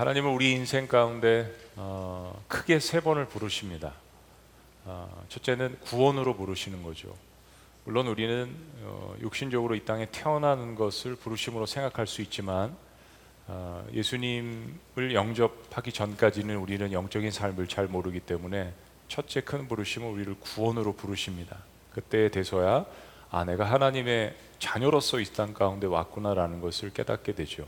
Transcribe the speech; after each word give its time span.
하나님은 0.00 0.30
우리 0.30 0.52
인생 0.52 0.88
가운데 0.88 1.54
어, 1.76 2.42
크게 2.48 2.78
세 2.80 3.00
번을 3.00 3.26
부르십니다. 3.26 3.92
어, 4.86 5.26
첫째는 5.28 5.76
구원으로 5.80 6.36
부르시는 6.36 6.82
거죠. 6.82 7.14
물론 7.84 8.06
우리는 8.06 8.50
어, 8.80 9.14
육신적으로 9.20 9.74
이 9.74 9.84
땅에 9.84 10.06
태어나는 10.10 10.74
것을 10.74 11.16
부르심으로 11.16 11.66
생각할 11.66 12.06
수 12.06 12.22
있지만 12.22 12.74
어, 13.46 13.86
예수님을 13.92 15.12
영접하기 15.12 15.92
전까지는 15.92 16.56
우리는 16.56 16.90
영적인 16.92 17.30
삶을 17.30 17.68
잘 17.68 17.86
모르기 17.86 18.20
때문에 18.20 18.72
첫째 19.08 19.42
큰 19.42 19.68
부르심은 19.68 20.08
우리를 20.08 20.34
구원으로 20.40 20.94
부르십니다. 20.94 21.58
그때에 21.92 22.30
돼서야 22.30 22.86
아 23.30 23.44
내가 23.44 23.66
하나님의 23.66 24.34
자녀로서 24.60 25.20
이 25.20 25.26
땅 25.26 25.52
가운데 25.52 25.86
왔구나라는 25.86 26.62
것을 26.62 26.88
깨닫게 26.88 27.34
되죠. 27.34 27.66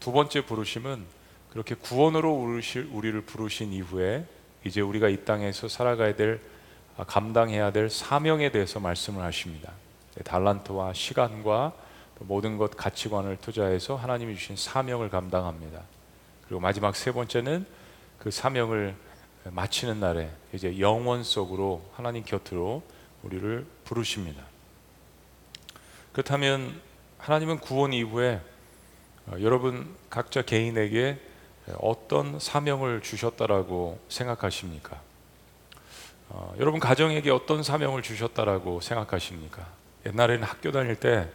두 0.00 0.10
번째 0.10 0.46
부르심은 0.46 1.22
그렇게 1.54 1.76
구원으로 1.76 2.32
우리를 2.32 3.20
부르신 3.22 3.72
이후에 3.72 4.26
이제 4.64 4.80
우리가 4.80 5.08
이 5.08 5.24
땅에서 5.24 5.68
살아가야 5.68 6.16
될 6.16 6.40
아, 6.96 7.04
감당해야 7.04 7.70
될 7.70 7.88
사명에 7.90 8.50
대해서 8.50 8.80
말씀을 8.80 9.22
하십니다. 9.22 9.72
네, 10.16 10.24
달란트와 10.24 10.92
시간과 10.94 11.72
모든 12.18 12.58
것 12.58 12.76
가치관을 12.76 13.36
투자해서 13.36 13.94
하나님이 13.94 14.34
주신 14.34 14.56
사명을 14.56 15.10
감당합니다. 15.10 15.82
그리고 16.46 16.60
마지막 16.60 16.96
세 16.96 17.12
번째는 17.12 17.66
그 18.18 18.32
사명을 18.32 18.96
마치는 19.44 20.00
날에 20.00 20.30
이제 20.52 20.80
영원 20.80 21.22
속으로 21.22 21.88
하나님 21.94 22.24
곁으로 22.24 22.82
우리를 23.22 23.64
부르십니다. 23.84 24.42
그렇다면 26.12 26.80
하나님은 27.18 27.58
구원 27.60 27.92
이후에 27.92 28.40
어, 29.26 29.36
여러분 29.40 29.94
각자 30.10 30.42
개인에게 30.42 31.33
어떤 31.78 32.38
사명을 32.38 33.00
주셨다라고 33.00 33.98
생각하십니까? 34.08 35.00
어, 36.28 36.54
여러분 36.58 36.80
가정에게 36.80 37.30
어떤 37.30 37.62
사명을 37.62 38.02
주셨다라고 38.02 38.80
생각하십니까? 38.80 39.66
옛날에는 40.06 40.42
학교 40.44 40.72
다닐 40.72 40.96
때 40.96 41.28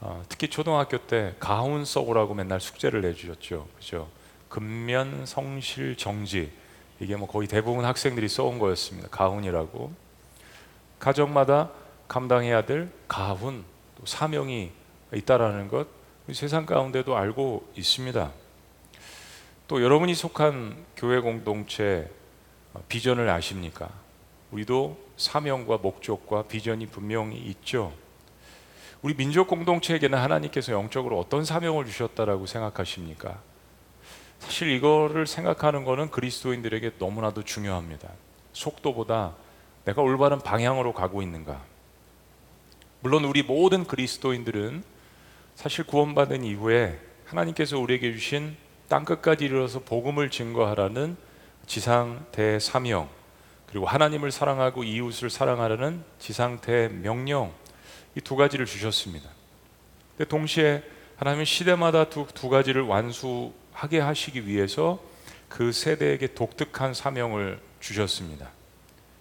어, 0.00 0.22
특히 0.28 0.48
초등학교 0.48 0.98
때 0.98 1.34
가훈 1.38 1.84
써오라고 1.84 2.34
맨날 2.34 2.60
숙제를 2.60 3.00
내주셨죠. 3.00 3.68
그죠? 3.76 4.08
근면, 4.48 5.26
성실, 5.26 5.96
정지 5.96 6.52
이게 7.00 7.16
뭐 7.16 7.26
거의 7.26 7.48
대부분 7.48 7.84
학생들이 7.84 8.28
써온 8.28 8.58
거였습니다. 8.58 9.08
가훈이라고 9.08 9.92
가정마다 10.98 11.70
감당해야 12.06 12.64
될 12.64 12.90
가훈 13.08 13.64
또 13.98 14.06
사명이 14.06 14.70
있다라는 15.12 15.68
것 15.68 15.88
세상 16.32 16.66
가운데도 16.66 17.16
알고 17.16 17.68
있습니다. 17.76 18.43
또 19.66 19.82
여러분이 19.82 20.14
속한 20.14 20.84
교회 20.96 21.20
공동체 21.20 22.10
어, 22.74 22.82
비전을 22.88 23.30
아십니까? 23.30 23.88
우리도 24.50 24.98
사명과 25.16 25.78
목적과 25.78 26.42
비전이 26.42 26.86
분명히 26.86 27.38
있죠. 27.38 27.92
우리 29.00 29.14
민족 29.14 29.48
공동체에게는 29.48 30.18
하나님께서 30.18 30.72
영적으로 30.72 31.18
어떤 31.18 31.44
사명을 31.44 31.86
주셨다라고 31.86 32.46
생각하십니까? 32.46 33.40
사실 34.38 34.70
이거를 34.70 35.26
생각하는 35.26 35.84
것은 35.84 36.10
그리스도인들에게 36.10 36.92
너무나도 36.98 37.44
중요합니다. 37.44 38.10
속도보다 38.52 39.34
내가 39.86 40.02
올바른 40.02 40.40
방향으로 40.40 40.92
가고 40.92 41.22
있는가? 41.22 41.62
물론 43.00 43.24
우리 43.24 43.42
모든 43.42 43.84
그리스도인들은 43.84 44.84
사실 45.54 45.86
구원받은 45.86 46.44
이후에 46.44 46.98
하나님께서 47.26 47.78
우리에게 47.78 48.12
주신 48.12 48.56
땅 48.88 49.04
끝까지 49.04 49.44
이르러서 49.46 49.80
복음을 49.80 50.30
증거하라는 50.30 51.16
지상 51.66 52.26
대사명 52.32 53.08
그리고 53.66 53.86
하나님을 53.86 54.30
사랑하고 54.30 54.84
이웃을 54.84 55.30
사랑하라는 55.30 56.04
지상 56.18 56.60
대명령 56.60 57.52
이 58.16 58.20
두 58.20 58.36
가지를 58.36 58.66
주셨습니다. 58.66 59.28
근데 60.16 60.28
동시에 60.28 60.82
하나님은 61.16 61.44
시대마다 61.44 62.08
두, 62.08 62.26
두 62.32 62.48
가지를 62.48 62.82
완수하게 62.82 64.00
하시기 64.00 64.46
위해서 64.46 65.00
그 65.48 65.72
세대에게 65.72 66.34
독특한 66.34 66.94
사명을 66.94 67.60
주셨습니다. 67.80 68.50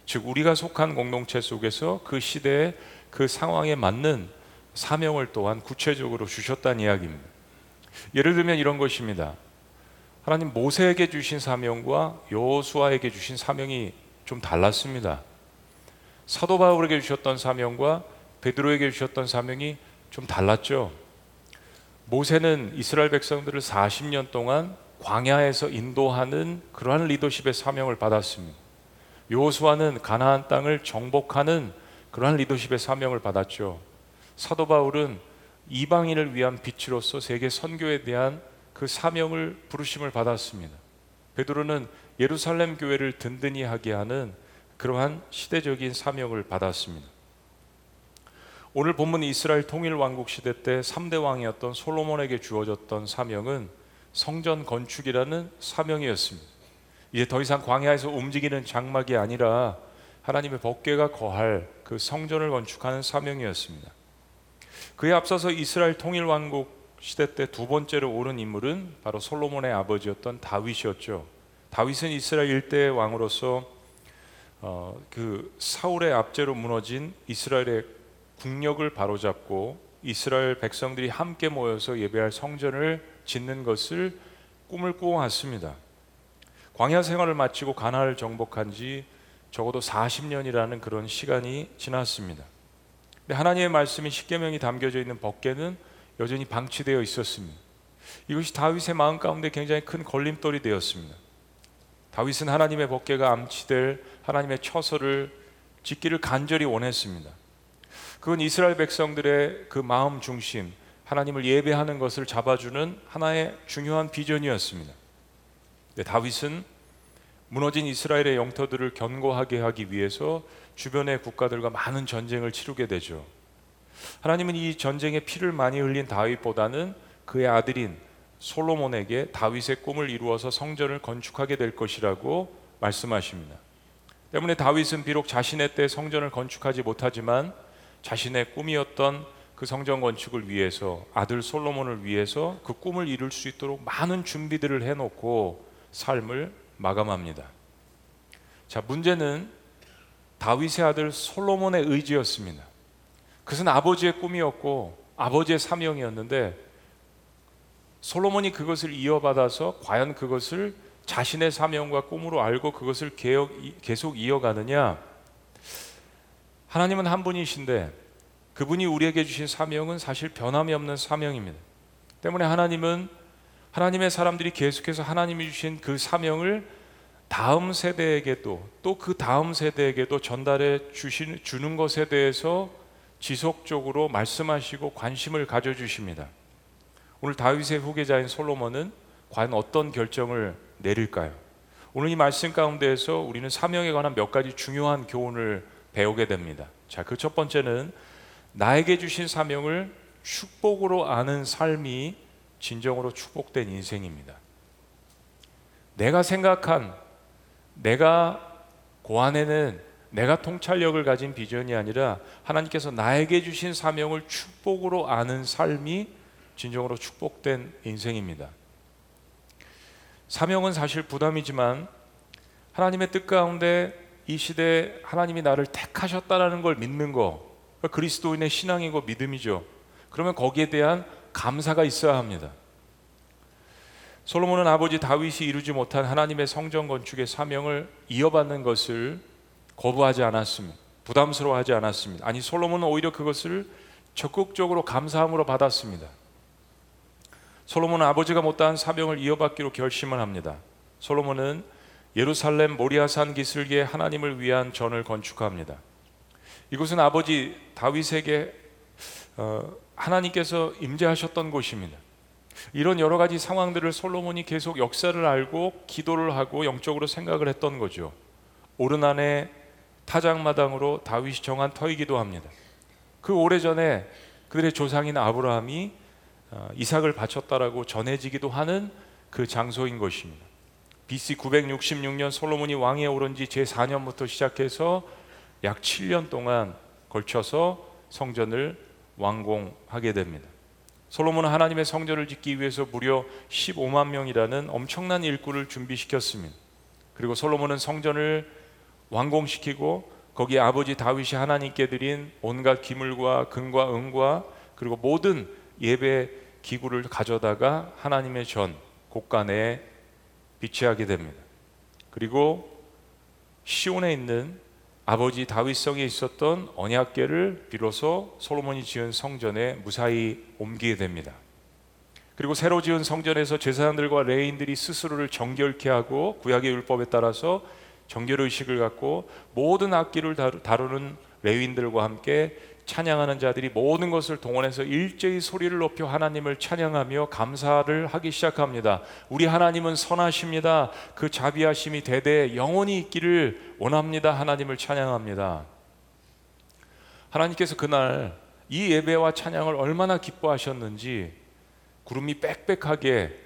즉 0.06 0.28
우리가 0.28 0.56
속한 0.56 0.96
공동체 0.96 1.42
속에서 1.42 2.02
그 2.04 2.20
시대의 2.20 2.76
그 3.10 3.28
상황에 3.28 3.76
맞는 3.76 4.30
사명을 4.74 5.30
또한 5.34 5.62
구체적으로 5.62 6.26
주셨다는 6.26 6.82
이야기입니다. 6.82 7.24
예를 8.16 8.34
들면 8.34 8.58
이런 8.58 8.78
것입니다. 8.78 9.36
하나님 10.24 10.54
모세에게 10.54 11.10
주신 11.10 11.40
사명과 11.40 12.18
여호수아에게 12.32 13.10
주신 13.10 13.36
사명이 13.36 13.92
좀 14.24 14.40
달랐습니다. 14.40 15.22
사도 16.26 16.58
바울에게 16.58 17.02
주셨던 17.02 17.38
사명과 17.38 18.04
베드로에게 18.40 18.90
주셨던 18.92 19.28
사명이 19.28 19.76
좀 20.12 20.26
달랐죠. 20.26 20.92
모세는 22.06 22.72
이스라엘 22.76 23.10
백성들을 23.10 23.60
40년 23.60 24.32
동안 24.32 24.78
광야에서 25.02 25.68
인도하는 25.68 26.62
그러한 26.72 27.08
리더십의 27.08 27.54
사명을 27.54 27.98
받았습니다. 27.98 28.58
여호수아는 29.30 30.02
가나안 30.02 30.48
땅을 30.48 30.86
정복하는 30.86 31.74
그러한 32.12 32.38
리더십의 32.38 32.80
사명을 32.80 33.20
받았죠. 33.20 33.82
사도 34.38 34.68
바울은 34.68 35.20
이방인을 35.68 36.34
위한 36.34 36.58
빛으로서 36.62 37.20
세계 37.20 37.50
선교에 37.50 38.04
대한 38.04 38.42
그 38.84 38.88
사명을 38.88 39.56
부르심을 39.70 40.12
받았습니다. 40.12 40.76
베드로는 41.38 41.88
예루살렘 42.20 42.76
교회를 42.76 43.14
든든히 43.18 43.64
하게 43.64 43.94
하는 43.94 44.34
그러한 44.76 45.24
시대적인 45.30 45.94
사명을 45.94 46.44
받았습니다. 46.44 47.08
오늘 48.74 48.92
본문 48.92 49.24
이스라엘 49.24 49.66
통일 49.66 49.94
왕국 49.94 50.28
시대 50.28 50.64
때 50.64 50.82
3대 50.82 51.24
왕이었던 51.24 51.74
솔로몬에게 51.74 52.42
주어졌던 52.42 53.08
사명은 53.08 53.70
성전 54.12 54.66
건축이라는 54.66 55.50
사명이었습니다. 55.62 56.46
이제 57.14 57.26
더 57.26 57.42
이상 57.42 57.62
광야에서 57.62 58.10
움직이는 58.10 58.66
장막이 58.66 59.16
아니라 59.16 59.78
하나님의 60.24 60.60
법궤가 60.60 61.12
거할 61.12 61.70
그 61.86 61.98
성전을 61.98 62.50
건축하는 62.50 63.02
사명이었습니다. 63.02 63.90
그에 64.98 65.14
앞서서 65.14 65.52
이스라엘 65.52 65.98
통일 65.98 66.26
왕국 66.26 66.83
시대 67.04 67.36
때 67.36 67.46
두 67.48 67.68
번째로 67.68 68.16
오른 68.16 68.40
인물은 68.40 68.96
바로 69.04 69.20
솔로몬의 69.20 69.74
아버지였던 69.74 70.40
다윗이었죠. 70.40 71.28
다윗은 71.70 72.10
이스라엘 72.10 72.50
일대 72.50 72.88
왕으로서 72.88 73.70
어, 74.62 74.98
그 75.10 75.54
사울의 75.60 76.14
압제로 76.14 76.56
무너진 76.56 77.14
이스라엘의 77.28 77.84
국력을 78.40 78.90
바로잡고 78.90 79.78
이스라엘 80.02 80.58
백성들이 80.62 81.10
함께 81.10 81.50
모여서 81.50 82.00
예배할 82.00 82.32
성전을 82.32 83.06
짓는 83.26 83.66
것을 83.66 84.18
꿈을 84.70 84.94
꾸어왔습니다. 84.94 85.76
광야 86.72 87.04
생활을 87.04 87.34
마치고 87.34 87.74
가나를 87.74 88.16
정복한 88.16 88.72
지 88.72 89.04
적어도 89.52 89.82
40년이라는 89.82 90.80
그런 90.80 91.10
시간이 91.10 91.70
지났습니다. 91.78 92.46
하나님의 93.30 93.68
말씀이 93.68 94.10
십계명이 94.10 94.60
담겨져 94.60 95.00
있는 95.00 95.20
법궤는 95.20 95.92
여전히 96.20 96.46
방치되어 96.46 97.02
있었습니다. 97.02 97.58
이것이 98.28 98.54
다윗의 98.54 98.96
마음 98.96 99.20
가운데 99.20 99.50
굉장히 99.50 99.82
큰 99.82 100.04
걸림돌이 100.04 100.62
되었습니다. 100.62 101.16
다윗은 102.12 102.50
하나님의 102.50 102.88
법궤가 102.90 103.32
암치될 103.32 104.04
하나님의 104.22 104.60
처소를 104.60 105.32
짓기를 105.84 106.20
간절히 106.20 106.66
원했습니다. 106.66 107.30
그건 108.20 108.40
이스라엘 108.40 108.78
백성들의 108.78 109.66
그 109.70 109.80
마음 109.80 110.22
중심, 110.22 110.72
하나님을 111.06 111.44
예배하는 111.44 112.00
것을 112.00 112.26
잡아주는 112.26 113.00
하나의 113.08 113.58
중요한 113.68 114.10
비전이었습니다. 114.10 114.94
다윗은 116.06 116.64
무너진 117.50 117.86
이스라엘의 117.86 118.36
영토들을 118.36 118.94
견고하게 118.94 119.60
하기 119.60 119.92
위해서 119.92 120.44
주변의 120.76 121.22
국가들과 121.22 121.70
많은 121.70 122.06
전쟁을 122.06 122.52
치르게 122.52 122.88
되죠. 122.88 123.26
하나님은 124.22 124.56
이 124.56 124.78
전쟁에 124.78 125.20
피를 125.22 125.52
많이 125.52 125.80
흘린 125.80 126.08
다윗보다는 126.08 126.94
그의 127.26 127.48
아들인 127.48 127.98
솔로몬에게 128.40 129.28
다윗의 129.32 129.78
꿈을 129.84 130.10
이루어서 130.10 130.52
성전을 130.52 131.00
건축하게 131.00 131.56
될 131.56 131.76
것이라고 131.76 132.54
말씀하십니다. 132.80 133.56
때문에 134.32 134.56
다윗은 134.56 135.04
비록 135.04 135.28
자신의 135.28 135.76
때 135.76 135.88
성전을 135.88 136.32
건축하지 136.32 136.82
못하지만 136.82 137.54
자신의 138.02 138.54
꿈이었던 138.54 139.26
그 139.56 139.66
성전 139.66 140.02
건축을 140.02 140.50
위해서 140.50 141.06
아들 141.14 141.42
솔로몬을 141.42 142.04
위해서 142.04 142.60
그 142.66 142.74
꿈을 142.74 143.08
이룰 143.08 143.32
수 143.32 143.48
있도록 143.48 143.82
많은 143.84 144.26
준비들을 144.26 144.84
해놓고 144.84 145.66
삶을 145.92 146.52
마감합니다. 146.78 147.46
자, 148.68 148.82
문제는 148.86 149.50
다윗의 150.40 150.84
아들 150.84 151.12
솔로몬의 151.12 151.86
의지였습니다. 151.86 152.73
그것은 153.44 153.68
아버지의 153.68 154.20
꿈이었고 154.20 154.98
아버지의 155.18 155.60
사명이었는데 155.60 156.58
솔로몬이 158.02 158.52
그것을 158.52 158.94
이어받아서 158.94 159.80
과연 159.84 160.16
그것을 160.16 160.76
자신의 161.06 161.52
사명과 161.52 162.02
꿈으로 162.02 162.42
알고 162.42 162.72
그것을 162.72 163.16
계속 163.82 164.18
이어가느냐? 164.18 164.98
하나님은 166.68 167.08
한 167.08 167.24
분이신데 167.24 167.94
그분이 168.54 168.86
우리에게 168.86 169.24
주신 169.26 169.48
사명은 169.48 170.00
사실 170.00 170.30
변함이 170.30 170.74
없는 170.74 170.98
사명입니다. 170.98 171.58
때문에 172.22 172.46
하나님은 172.46 173.10
하나님의 173.72 174.12
사람들이 174.12 174.52
계속해서 174.52 175.04
하나님이 175.04 175.52
주신 175.52 175.80
그 175.82 175.98
사명을 175.98 176.68
다음 177.28 177.74
세대에게도 177.74 178.70
또 178.84 178.98
그 178.98 179.16
다음 179.16 179.54
세대에게도 179.54 180.20
전달해 180.20 180.80
주신 180.94 181.40
주는 181.44 181.76
것에 181.76 182.06
대해서 182.06 182.70
지속적으로 183.24 184.10
말씀하시고 184.10 184.90
관심을 184.96 185.48
가져 185.48 185.74
주십니다. 185.74 186.28
오늘 187.22 187.36
다윗의 187.36 187.80
후계자인 187.80 188.28
솔로몬은 188.28 188.92
과연 189.30 189.54
어떤 189.54 189.94
결정을 189.94 190.58
내릴까요? 190.80 191.34
오늘 191.94 192.10
이 192.10 192.18
말씀 192.18 192.52
가운데에서 192.52 193.20
우리는 193.20 193.50
사명에 193.50 193.94
관한 193.94 194.14
몇 194.14 194.30
가지 194.30 194.54
중요한 194.58 195.08
교훈을 195.08 195.66
배우게 195.94 196.28
됩니다. 196.28 196.68
자, 196.90 197.04
그 197.04 197.16
첫 197.16 197.34
번째는 197.34 197.94
나에게 198.52 198.98
주신 198.98 199.30
사명을 199.30 199.96
축복으로 200.22 201.10
아는 201.10 201.46
삶이 201.46 202.18
진정으로 202.60 203.14
축복된 203.14 203.70
인생입니다. 203.70 204.36
내가 205.96 206.24
생각한 206.24 206.94
내가 207.76 208.66
고안에는 209.02 209.93
내가 210.14 210.44
통찰력을 210.44 211.04
가진 211.04 211.34
비전이 211.34 211.74
아니라 211.74 212.20
하나님께서 212.44 212.92
나에게 212.92 213.42
주신 213.42 213.74
사명을 213.74 214.28
축복으로 214.28 215.08
아는 215.10 215.44
삶이 215.44 216.08
진정으로 216.56 216.98
축복된 216.98 217.74
인생입니다. 217.84 218.50
사명은 220.28 220.72
사실 220.72 221.02
부담이지만 221.02 221.88
하나님의 222.74 223.10
뜻 223.10 223.26
가운데 223.26 224.00
이 224.28 224.38
시대에 224.38 224.94
하나님이 225.04 225.42
나를 225.42 225.66
택하셨다라는 225.66 226.62
걸 226.62 226.76
믿는 226.76 227.12
거 227.12 227.52
그리스도인의 227.82 228.52
신앙이고 228.52 229.02
믿음이죠. 229.02 229.66
그러면 230.12 230.36
거기에 230.36 230.70
대한 230.70 231.06
감사가 231.34 231.84
있어야 231.84 232.18
합니다. 232.18 232.52
솔로몬은 234.26 234.68
아버지 234.68 235.00
다윗이 235.00 235.48
이루지 235.48 235.72
못한 235.72 236.06
하나님의 236.06 236.46
성전 236.46 236.88
건축의 236.88 237.26
사명을 237.26 237.90
이어받는 238.10 238.62
것을 238.62 239.33
거부하지 239.76 240.24
않았습니다. 240.24 240.78
부담스러워하지 241.04 241.74
않았습니다. 241.74 242.26
아니 242.26 242.42
솔로몬은 242.42 242.88
오히려 242.88 243.12
그것을 243.12 243.68
적극적으로 244.16 244.86
감사함으로 244.86 245.46
받았습니다. 245.46 246.08
솔로몬은 247.66 248.06
아버지가 248.06 248.42
못다한 248.42 248.78
사명을 248.78 249.20
이어받기로 249.20 249.72
결심을 249.72 250.20
합니다. 250.20 250.58
솔로몬은 251.00 251.64
예루살렘 252.16 252.78
모리아산 252.78 253.34
기슭에 253.34 253.82
하나님을 253.82 254.40
위한 254.40 254.72
전을 254.72 255.04
건축합니다. 255.04 255.78
이곳은 256.72 257.00
아버지 257.00 257.56
다윗에게 257.74 258.54
어, 259.38 259.74
하나님께서 259.96 260.74
임재하셨던 260.80 261.52
곳입니다. 261.52 261.98
이런 262.72 263.00
여러 263.00 263.18
가지 263.18 263.40
상황들을 263.40 263.92
솔로몬이 263.92 264.44
계속 264.44 264.78
역사를 264.78 265.26
알고 265.26 265.84
기도를 265.88 266.36
하고 266.36 266.66
영적으로 266.66 267.08
생각을 267.08 267.48
했던 267.48 267.80
거죠. 267.80 268.14
오르난의 268.78 269.50
타작마당으로 270.06 271.02
다윗이 271.04 271.36
정한 271.36 271.72
터이기도 271.72 272.18
합니다. 272.18 272.50
그 273.22 273.34
오래전에 273.34 274.06
그들의 274.50 274.74
조상인 274.74 275.18
아브라함이 275.18 275.92
어, 276.52 276.70
이삭을 276.76 277.14
바쳤다라고 277.14 277.86
전해지기도 277.86 278.50
하는 278.50 278.92
그 279.30 279.48
장소인 279.48 279.98
것입니다. 279.98 280.46
BC 281.08 281.36
966년 281.38 282.32
솔로몬이 282.32 282.76
왕에 282.76 283.06
오른 283.08 283.36
지 283.36 283.46
제4년부터 283.46 284.28
시작해서 284.28 285.04
약 285.64 285.82
7년 285.82 286.30
동안 286.30 286.76
걸쳐서 287.10 287.88
성전을 288.10 288.78
완공하게 289.18 290.14
됩니다. 290.14 290.48
솔로몬은 291.10 291.50
하나님의 291.50 291.86
성전을 291.86 292.28
짓기 292.28 292.60
위해서 292.60 292.88
무려 292.92 293.26
15만 293.50 294.08
명이라는 294.08 294.70
엄청난 294.70 295.24
일꾼을 295.24 295.70
준비시켰습니다. 295.70 296.56
그리고 297.14 297.36
솔로몬은 297.36 297.78
성전을 297.78 298.63
완공시키고 299.14 300.12
거기에 300.34 300.60
아버지 300.60 300.96
다윗이 300.96 301.30
하나님께 301.34 301.88
드린 301.88 302.32
온갖 302.42 302.82
기물과 302.82 303.50
금과 303.50 303.96
은과 303.96 304.46
그리고 304.76 304.98
모든 304.98 305.48
예배 305.80 306.30
기구를 306.64 307.04
가져다가 307.04 307.94
하나님의 307.98 308.46
전 308.46 308.76
곳간에 309.10 309.82
비치하게 310.60 311.06
됩니다. 311.06 311.38
그리고 312.10 312.82
시온에 313.64 314.12
있는 314.12 314.60
아버지 315.06 315.46
다윗성에 315.46 316.04
있었던 316.04 316.70
언약궤를 316.76 317.68
비로소 317.70 318.36
솔로몬이 318.40 318.84
지은 318.84 319.12
성전에 319.12 319.74
무사히 319.84 320.44
옮기게 320.58 320.96
됩니다. 320.96 321.34
그리고 322.36 322.54
새로 322.54 322.82
지은 322.82 323.04
성전에서 323.04 323.60
제사장들과 323.60 324.24
레인들이 324.24 324.76
스스로를 324.76 325.30
정결케 325.30 325.90
하고 325.90 326.40
구약의 326.40 326.72
율법에 326.72 327.06
따라서 327.06 327.64
정결 328.08 328.42
의식을 328.42 328.80
갖고 328.80 329.30
모든 329.54 329.94
악기를 329.94 330.36
다루는 330.62 331.18
레인들과 331.42 332.04
함께 332.04 332.58
찬양하는 332.86 333.40
자들이 333.40 333.70
모든 333.70 334.10
것을 334.10 334.38
동원해서 334.38 334.84
일제히 334.84 335.40
소리를 335.40 335.78
높여 335.78 336.06
하나님을 336.06 336.58
찬양하며 336.60 337.30
감사를 337.30 338.08
하기 338.08 338.32
시작합니다. 338.32 339.02
우리 339.30 339.46
하나님은 339.46 339.96
선하십니다. 339.96 340.92
그 341.16 341.32
자비하심이 341.32 342.02
대대 342.02 342.56
영원히 342.56 342.98
있기를 343.00 343.76
원합니다. 343.80 344.38
하나님을 344.38 344.78
찬양합니다. 344.78 345.66
하나님께서 347.30 347.76
그날 347.76 348.38
이 348.70 348.92
예배와 348.92 349.34
찬양을 349.34 349.76
얼마나 349.76 350.18
기뻐하셨는지 350.18 351.34
구름이 352.04 352.42
빽빽하게 352.42 353.40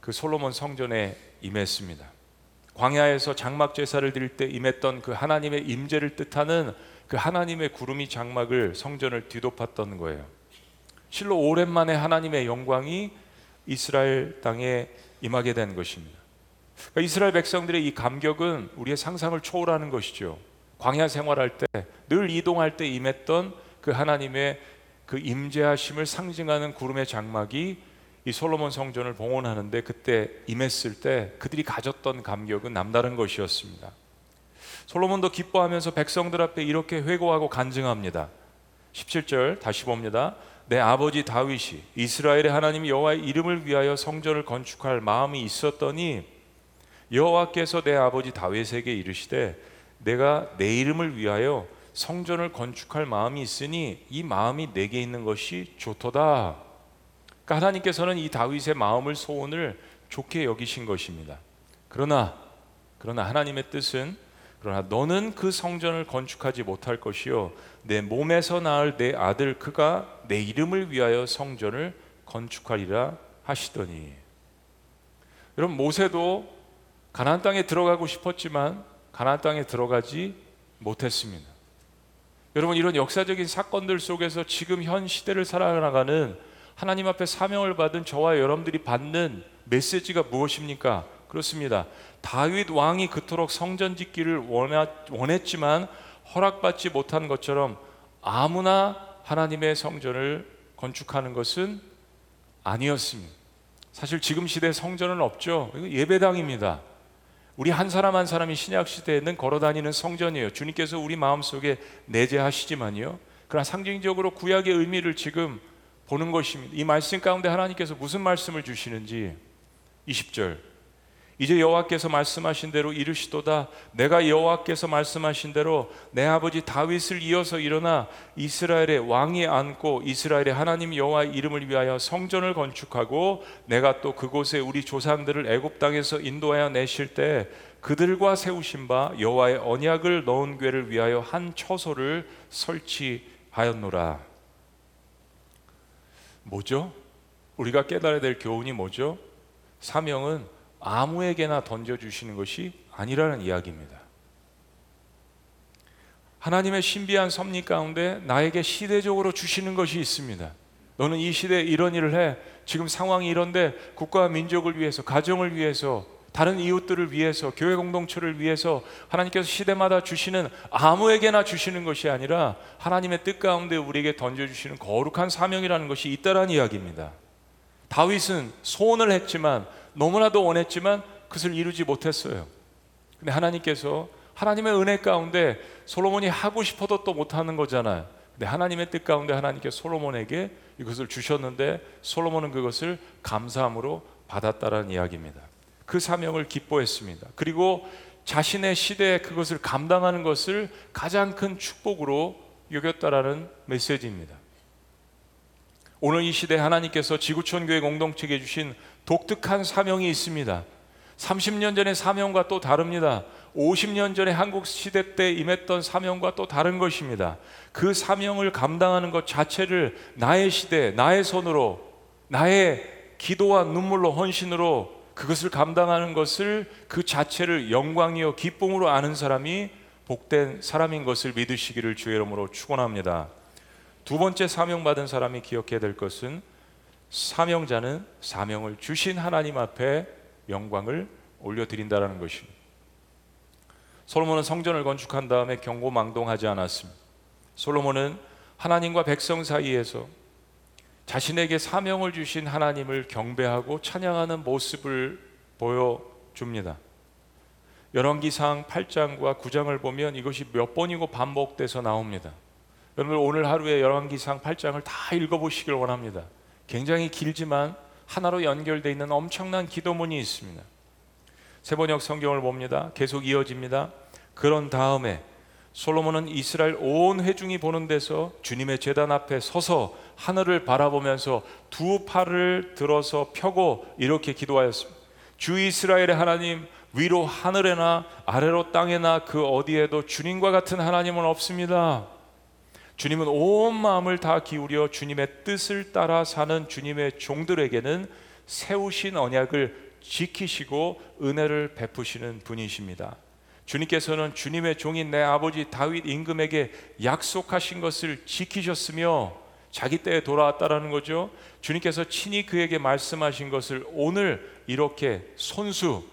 그 0.00 0.12
솔로몬 0.12 0.52
성전에 0.52 1.16
임했습니다. 1.40 2.15
광야에서 2.76 3.34
장막 3.34 3.74
제사를 3.74 4.10
드릴 4.12 4.36
때 4.36 4.44
임했던 4.44 5.02
그 5.02 5.12
하나님의 5.12 5.66
임재를 5.66 6.16
뜻하는 6.16 6.72
그 7.08 7.16
하나님의 7.16 7.72
구름이 7.72 8.08
장막을 8.08 8.74
성전을 8.74 9.28
뒤덮었던 9.28 9.96
거예요. 9.96 10.24
실로 11.10 11.38
오랜만에 11.38 11.94
하나님의 11.94 12.46
영광이 12.46 13.10
이스라엘 13.66 14.40
땅에 14.40 14.88
임하게 15.20 15.54
된 15.54 15.74
것입니다. 15.74 16.18
그러니까 16.76 17.00
이스라엘 17.00 17.32
백성들의 17.32 17.86
이 17.86 17.94
감격은 17.94 18.70
우리의 18.76 18.96
상상을 18.96 19.40
초월하는 19.40 19.90
것이죠. 19.90 20.38
광야 20.78 21.08
생활할 21.08 21.56
때 21.56 21.66
늘 22.08 22.30
이동할 22.30 22.76
때 22.76 22.86
임했던 22.86 23.54
그 23.80 23.90
하나님의 23.90 24.60
그 25.06 25.18
임재하심을 25.18 26.06
상징하는 26.06 26.74
구름의 26.74 27.06
장막이 27.06 27.78
이 28.26 28.32
솔로몬 28.32 28.72
성전을 28.72 29.14
봉헌하는데 29.14 29.82
그때 29.82 30.28
임했을 30.48 31.00
때 31.00 31.32
그들이 31.38 31.62
가졌던 31.62 32.24
감격은 32.24 32.72
남다른 32.72 33.14
것이었습니다. 33.14 33.92
솔로몬도 34.86 35.30
기뻐하면서 35.30 35.92
백성들 35.92 36.42
앞에 36.42 36.64
이렇게 36.64 36.96
회고하고 37.00 37.48
간증합니다. 37.48 38.28
17절 38.94 39.60
다시 39.60 39.84
봅니다. 39.84 40.34
내 40.66 40.76
아버지 40.80 41.24
다윗이 41.24 41.84
이스라엘의 41.94 42.48
하나님 42.48 42.88
여호와의 42.88 43.20
이름을 43.20 43.64
위하여 43.64 43.94
성전을 43.94 44.44
건축할 44.44 45.00
마음이 45.00 45.40
있었더니 45.42 46.26
여호와께서 47.12 47.82
내 47.82 47.94
아버지 47.94 48.32
다윗에게 48.32 48.92
이르시되 48.92 49.56
내가 49.98 50.50
내 50.58 50.76
이름을 50.80 51.16
위하여 51.16 51.68
성전을 51.92 52.52
건축할 52.52 53.06
마음이 53.06 53.40
있으니 53.40 54.04
이 54.10 54.24
마음이 54.24 54.72
내게 54.72 55.00
있는 55.00 55.24
것이 55.24 55.72
좋도다. 55.76 56.65
그러니까 57.46 57.54
하나님께서는 57.56 58.18
이 58.18 58.28
다윗의 58.28 58.74
마음을 58.74 59.14
소원을 59.14 59.78
좋게 60.08 60.44
여기신 60.44 60.84
것입니다. 60.84 61.38
그러나 61.88 62.34
그러나 62.98 63.24
하나님의 63.24 63.70
뜻은 63.70 64.16
그러나 64.60 64.82
너는 64.88 65.34
그 65.36 65.52
성전을 65.52 66.06
건축하지 66.06 66.64
못할 66.64 67.00
것이요 67.00 67.52
내 67.82 68.00
몸에서 68.00 68.60
낳을 68.60 68.96
내 68.96 69.14
아들 69.14 69.58
그가 69.58 70.20
내 70.26 70.42
이름을 70.42 70.90
위하여 70.90 71.24
성전을 71.24 71.94
건축하리라 72.24 73.16
하시더니 73.44 74.12
여러분 75.56 75.76
모세도 75.76 76.52
가나안 77.12 77.42
땅에 77.42 77.64
들어가고 77.64 78.08
싶었지만 78.08 78.84
가나안 79.12 79.40
땅에 79.40 79.64
들어가지 79.64 80.34
못했습니다. 80.78 81.48
여러분 82.56 82.76
이런 82.76 82.96
역사적인 82.96 83.46
사건들 83.46 84.00
속에서 84.00 84.44
지금 84.44 84.82
현 84.82 85.06
시대를 85.06 85.44
살아가는 85.44 86.36
하나님 86.76 87.08
앞에 87.08 87.24
사명을 87.24 87.74
받은 87.74 88.04
저와 88.04 88.38
여러분들이 88.38 88.84
받는 88.84 89.42
메시지가 89.64 90.24
무엇입니까? 90.24 91.06
그렇습니다. 91.26 91.86
다윗 92.20 92.70
왕이 92.70 93.08
그토록 93.08 93.50
성전 93.50 93.96
짓기를 93.96 94.44
원했지만 95.10 95.88
허락받지 96.34 96.90
못한 96.90 97.28
것처럼 97.28 97.78
아무나 98.20 99.16
하나님의 99.22 99.74
성전을 99.74 100.46
건축하는 100.76 101.32
것은 101.32 101.80
아니었습니다. 102.62 103.32
사실 103.92 104.20
지금 104.20 104.46
시대에 104.46 104.72
성전은 104.72 105.22
없죠. 105.22 105.72
예배당입니다. 105.76 106.82
우리 107.56 107.70
한 107.70 107.88
사람 107.88 108.16
한 108.16 108.26
사람이 108.26 108.54
신약 108.54 108.86
시대에는 108.86 109.38
걸어 109.38 109.60
다니는 109.60 109.92
성전이에요. 109.92 110.50
주님께서 110.50 110.98
우리 110.98 111.16
마음속에 111.16 111.78
내재하시지만요. 112.04 113.18
그러나 113.48 113.64
상징적으로 113.64 114.32
구약의 114.32 114.74
의미를 114.74 115.16
지금 115.16 115.58
보는 116.08 116.32
것입니다. 116.32 116.72
이 116.74 116.84
말씀 116.84 117.20
가운데 117.20 117.48
하나님께서 117.48 117.94
무슨 117.94 118.20
말씀을 118.20 118.62
주시는지 118.62 119.36
20절. 120.08 120.58
이제 121.38 121.60
여호와께서 121.60 122.08
말씀하신 122.08 122.72
대로 122.72 122.94
이르시도다. 122.94 123.68
내가 123.92 124.26
여호와께서 124.26 124.88
말씀하신 124.88 125.52
대로 125.52 125.90
내 126.10 126.24
아버지 126.24 126.62
다윗을 126.64 127.20
이어서 127.22 127.58
일어나 127.58 128.08
이스라엘의 128.36 129.00
왕이 129.00 129.46
앉고 129.46 130.02
이스라엘의 130.06 130.54
하나님 130.54 130.94
여호와 130.94 131.24
이름을 131.24 131.68
위하여 131.68 131.98
성전을 131.98 132.54
건축하고 132.54 133.44
내가 133.66 134.00
또 134.00 134.14
그곳에 134.14 134.60
우리 134.60 134.82
조상들을 134.82 135.46
애굽 135.46 135.78
땅에서 135.78 136.20
인도하여 136.20 136.70
내실 136.70 137.08
때 137.08 137.48
그들과 137.82 138.34
세우신 138.34 138.88
바 138.88 139.12
여호와의 139.20 139.58
언약을 139.58 140.24
넣은 140.24 140.56
궤를 140.56 140.90
위하여 140.90 141.20
한 141.20 141.54
처소를 141.54 142.26
설치하였노라 142.48 144.25
뭐죠? 146.46 146.92
우리가 147.56 147.86
깨달아야 147.86 148.20
될 148.20 148.38
교훈이 148.38 148.72
뭐죠? 148.72 149.18
사명은 149.80 150.46
아무에게나 150.80 151.64
던져주시는 151.64 152.36
것이 152.36 152.72
아니라는 152.92 153.40
이야기입니다. 153.40 154.00
하나님의 156.38 156.82
신비한 156.82 157.28
섭리 157.30 157.62
가운데 157.62 158.20
나에게 158.24 158.62
시대적으로 158.62 159.32
주시는 159.32 159.74
것이 159.74 159.98
있습니다. 159.98 160.52
너는 160.96 161.18
이 161.18 161.32
시대에 161.32 161.62
이런 161.62 161.94
일을 161.94 162.14
해. 162.14 162.36
지금 162.64 162.86
상황이 162.86 163.28
이런데 163.28 163.74
국가와 163.96 164.28
민족을 164.28 164.78
위해서, 164.78 165.02
가정을 165.02 165.56
위해서, 165.56 166.06
다른 166.36 166.60
이웃들을 166.60 167.12
위해서, 167.12 167.50
교회 167.56 167.74
공동체를 167.76 168.38
위해서 168.38 168.82
하나님께서 169.08 169.48
시대마다 169.48 170.02
주시는 170.02 170.50
아무에게나 170.70 171.44
주시는 171.44 171.84
것이 171.84 172.10
아니라 172.10 172.56
하나님의 172.76 173.24
뜻 173.24 173.38
가운데 173.38 173.78
우리에게 173.78 174.16
던져 174.16 174.46
주시는 174.46 174.78
거룩한 174.78 175.30
사명이라는 175.30 175.88
것이 175.88 176.10
있다라는 176.10 176.50
이야기입니다. 176.50 177.12
다윗은 177.88 178.52
소원을 178.62 179.12
했지만 179.12 179.66
너무나도 179.94 180.44
원했지만 180.44 181.02
그것을 181.28 181.54
이루지 181.54 181.84
못했어요. 181.84 182.46
근데 183.18 183.32
하나님께서 183.32 184.10
하나님의 184.34 184.78
은혜 184.78 184.98
가운데 184.98 185.58
솔로몬이 185.86 186.28
하고 186.28 186.62
싶어도 186.62 187.02
또 187.02 187.14
못하는 187.14 187.56
거잖아요. 187.56 188.06
근데 188.34 188.44
하나님의 188.44 188.90
뜻 188.90 189.04
가운데 189.04 189.32
하나님께 189.32 189.70
솔로몬에게 189.70 190.50
이것을 190.80 191.08
주셨는데 191.08 191.80
솔로몬은 192.02 192.50
그것을 192.50 192.98
감사함으로 193.22 194.02
받았다라는 194.28 194.90
이야기입니다. 194.90 195.45
그 195.86 196.00
사명을 196.00 196.48
기뻐했습니다. 196.48 197.28
그리고 197.34 197.88
자신의 198.24 198.74
시대에 198.74 199.18
그것을 199.18 199.58
감당하는 199.58 200.22
것을 200.22 200.68
가장 200.92 201.34
큰 201.36 201.58
축복으로 201.58 202.36
여겼다라는 202.72 203.48
메시지입니다. 203.66 204.34
오늘 206.00 206.24
이 206.24 206.32
시대 206.32 206.56
하나님께서 206.56 207.18
지구촌 207.18 207.66
교회 207.66 207.80
공동체에 207.80 208.38
주신 208.40 208.74
독특한 209.06 209.64
사명이 209.64 210.10
있습니다. 210.10 210.64
30년 211.16 211.76
전의 211.76 211.94
사명과 211.94 212.48
또 212.48 212.60
다릅니다. 212.60 213.24
50년 213.56 214.14
전에 214.14 214.32
한국 214.32 214.66
시대 214.66 215.14
때 215.14 215.32
임했던 215.32 215.80
사명과 215.80 216.34
또 216.34 216.46
다른 216.46 216.78
것입니다. 216.78 217.38
그 217.72 217.94
사명을 217.94 218.52
감당하는 218.52 219.10
것 219.10 219.26
자체를 219.26 219.96
나의 220.14 220.50
시대, 220.50 220.90
나의 220.90 221.24
손으로, 221.24 221.80
나의 222.28 222.84
기도와 223.16 223.64
눈물로 223.64 224.12
헌신으로 224.12 224.95
그것을 225.16 225.48
감당하는 225.48 226.12
것을 226.12 226.70
그 226.88 227.02
자체를 227.02 227.72
영광이요 227.72 228.36
기쁨으로 228.36 228.90
아는 228.90 229.14
사람이 229.14 229.70
복된 230.04 230.60
사람인 230.60 231.04
것을 231.06 231.32
믿으시기를 231.32 231.96
주의 231.96 232.14
이름으로 232.14 232.50
축원합니다. 232.50 233.28
두 234.04 234.18
번째 234.18 234.46
사명 234.46 234.84
받은 234.84 235.06
사람이 235.06 235.40
기억해야 235.40 235.80
될 235.80 235.96
것은 235.96 236.42
사명자는 237.08 238.06
사명을 238.20 238.76
주신 238.78 239.16
하나님 239.16 239.56
앞에 239.56 240.06
영광을 240.50 241.08
올려드린다라는 241.40 242.20
것입니다. 242.20 242.54
솔로몬은 244.04 244.42
성전을 244.42 244.84
건축한 244.84 245.28
다음에 245.28 245.56
경고망동하지 245.56 246.46
않았습니다. 246.46 247.00
솔로몬은 247.54 248.18
하나님과 248.58 249.04
백성 249.04 249.42
사이에서 249.42 250.06
자신에게 251.06 251.58
사명을 251.58 252.12
주신 252.12 252.46
하나님을 252.46 253.08
경배하고 253.08 253.80
찬양하는 253.80 254.42
모습을 254.42 255.20
보여줍니다. 255.58 256.78
열왕기상 257.94 258.64
8장과 258.64 259.38
9장을 259.38 259.80
보면 259.80 260.16
이것이 260.16 260.44
몇 260.52 260.74
번이고 260.74 261.06
반복돼서 261.06 261.80
나옵니다. 261.80 262.32
여러분 262.98 263.16
오늘 263.18 263.46
하루에 263.46 263.80
열왕기상 263.80 264.40
8장을 264.40 264.82
다 264.84 265.14
읽어보시길 265.14 265.74
원합니다. 265.74 266.24
굉장히 266.66 267.08
길지만 267.08 267.76
하나로 268.06 268.42
연결되어 268.42 268.90
있는 268.90 269.12
엄청난 269.12 269.66
기도문이 269.66 270.18
있습니다. 270.18 270.62
세번역 271.62 272.02
성경을 272.02 272.40
봅니다. 272.40 272.90
계속 272.94 273.26
이어집니다. 273.26 273.92
그런 274.34 274.70
다음에 274.70 275.22
솔로몬은 275.76 276.28
이스라엘 276.28 276.74
온 276.80 277.22
회중이 277.22 277.58
보는 277.58 277.86
데서 277.86 278.32
주님의 278.40 278.78
제단 278.78 279.12
앞에 279.12 279.40
서서 279.40 279.94
하늘을 280.16 280.64
바라보면서 280.64 281.42
두 281.68 282.06
팔을 282.06 282.72
들어서 282.74 283.30
펴고 283.34 283.84
이렇게 283.98 284.32
기도하였습니다. 284.32 284.98
주 285.36 285.60
이스라엘의 285.60 286.14
하나님 286.14 286.66
위로 286.94 287.26
하늘에나 287.26 288.06
아래로 288.24 288.72
땅에나 288.72 289.26
그 289.26 289.44
어디에도 289.44 290.06
주님과 290.06 290.50
같은 290.50 290.80
하나님은 290.80 291.22
없습니다. 291.26 292.06
주님은 292.96 293.28
온 293.28 293.76
마음을 293.76 294.16
다 294.16 294.42
기울여 294.42 294.88
주님의 294.88 295.44
뜻을 295.44 295.92
따라 295.92 296.24
사는 296.24 296.70
주님의 296.70 297.18
종들에게는 297.18 298.06
세우신 298.46 299.18
언약을 299.18 299.92
지키시고 300.00 301.02
은혜를 301.20 301.74
베푸시는 301.74 302.40
분이십니다. 302.44 303.16
주님께서는 303.66 304.34
주님의 304.34 304.78
종인 304.78 305.10
내 305.10 305.22
아버지 305.22 305.66
다윗 305.70 306.06
임금에게 306.06 306.72
약속하신 307.02 307.80
것을 307.80 308.24
지키셨으며 308.24 309.36
자기 309.70 309.98
때에 309.98 310.22
돌아왔다라는 310.22 310.90
거죠. 310.90 311.30
주님께서 311.60 312.04
친히 312.04 312.46
그에게 312.46 312.78
말씀하신 312.78 313.50
것을 313.50 313.84
오늘 313.92 314.48
이렇게 314.66 315.22
손수 315.36 316.04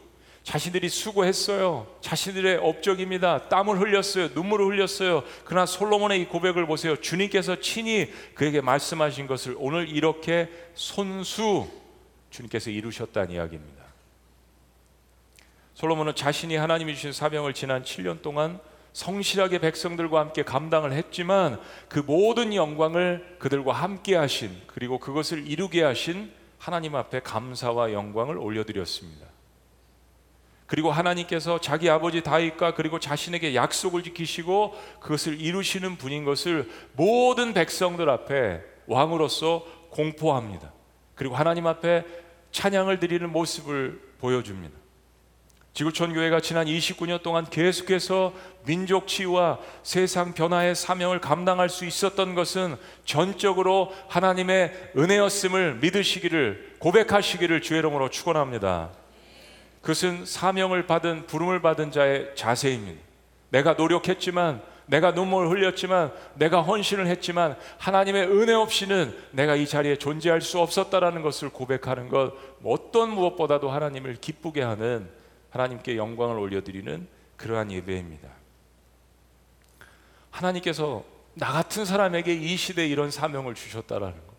자신들이 0.43 0.89
수고했어요. 0.89 1.87
자신들의 2.01 2.57
업적입니다. 2.57 3.47
땀을 3.47 3.79
흘렸어요. 3.79 4.29
눈물을 4.35 4.65
흘렸어요. 4.65 5.23
그러나 5.45 5.65
솔로몬의 5.65 6.21
이 6.21 6.25
고백을 6.25 6.65
보세요. 6.67 6.97
주님께서 6.97 7.61
친히 7.61 8.11
그에게 8.33 8.59
말씀하신 8.59 9.27
것을 9.27 9.55
오늘 9.57 9.87
이렇게 9.87 10.49
손수 10.73 11.69
주님께서 12.29 12.71
이루셨다는 12.71 13.31
이야기입니다. 13.35 13.82
솔로몬은 15.73 16.15
자신이 16.15 16.55
하나님이 16.55 16.95
주신 16.95 17.11
사명을 17.11 17.53
지난 17.53 17.83
7년 17.83 18.21
동안 18.21 18.59
성실하게 18.93 19.59
백성들과 19.59 20.19
함께 20.19 20.43
감당을 20.43 20.93
했지만 20.93 21.59
그 21.89 21.99
모든 21.99 22.53
영광을 22.53 23.37
그들과 23.39 23.73
함께 23.73 24.15
하신 24.15 24.55
그리고 24.67 24.99
그것을 24.99 25.47
이루게 25.47 25.81
하신 25.81 26.31
하나님 26.59 26.95
앞에 26.95 27.21
감사와 27.21 27.91
영광을 27.91 28.37
올려드렸습니다. 28.37 29.27
그리고 30.67 30.91
하나님께서 30.91 31.59
자기 31.59 31.89
아버지 31.89 32.21
다윗과 32.21 32.75
그리고 32.75 32.99
자신에게 32.99 33.53
약속을 33.53 34.03
지키시고 34.03 34.73
그것을 35.01 35.41
이루시는 35.41 35.97
분인 35.97 36.23
것을 36.23 36.69
모든 36.93 37.53
백성들 37.53 38.09
앞에 38.09 38.61
왕으로서 38.87 39.65
공포합니다. 39.89 40.71
그리고 41.15 41.35
하나님 41.35 41.67
앞에 41.67 42.05
찬양을 42.51 42.99
드리는 42.99 43.29
모습을 43.31 43.99
보여줍니다. 44.19 44.82
지구촌 45.73 46.13
교회가 46.13 46.39
지난 46.39 46.67
29년 46.67 47.23
동안 47.23 47.45
계속해서 47.49 48.31
민족 48.63 49.07
치유와 49.07 49.57
세상 49.81 50.33
변화의 50.33 50.75
사명을 50.75 51.19
감당할 51.19 51.67
수 51.67 51.85
있었던 51.85 52.35
것은 52.35 52.75
전적으로 53.05 53.91
하나님의 54.07 54.91
은혜였음을 54.95 55.79
믿으시기를 55.81 56.75
고백하시기를 56.77 57.63
주의 57.63 57.79
이름으로 57.79 58.11
축원합니다. 58.11 58.91
그것은 59.81 60.27
사명을 60.27 60.85
받은 60.85 61.25
부름을 61.25 61.63
받은 61.63 61.91
자의 61.91 62.29
자세입니다. 62.35 63.01
내가 63.49 63.73
노력했지만 63.73 64.61
내가 64.85 65.11
눈물을 65.11 65.49
흘렸지만 65.49 66.11
내가 66.35 66.61
헌신을 66.61 67.07
했지만 67.07 67.55
하나님의 67.79 68.27
은혜 68.27 68.53
없이는 68.53 69.15
내가 69.31 69.55
이 69.55 69.65
자리에 69.65 69.95
존재할 69.95 70.39
수 70.41 70.59
없었다라는 70.59 71.23
것을 71.23 71.49
고백하는 71.49 72.09
것 72.09 72.33
어떤 72.63 73.09
무엇보다도 73.09 73.71
하나님을 73.71 74.17
기쁘게 74.21 74.61
하는 74.61 75.22
하나님께 75.53 75.97
영광을 75.97 76.39
올려드리는 76.39 77.07
그러한 77.37 77.71
예배입니다. 77.71 78.27
하나님께서 80.31 81.05
나 81.35 81.51
같은 81.51 81.85
사람에게 81.85 82.33
이 82.33 82.57
시대에 82.57 82.87
이런 82.87 83.11
사명을 83.11 83.53
주셨다라는 83.53 84.13
것. 84.15 84.33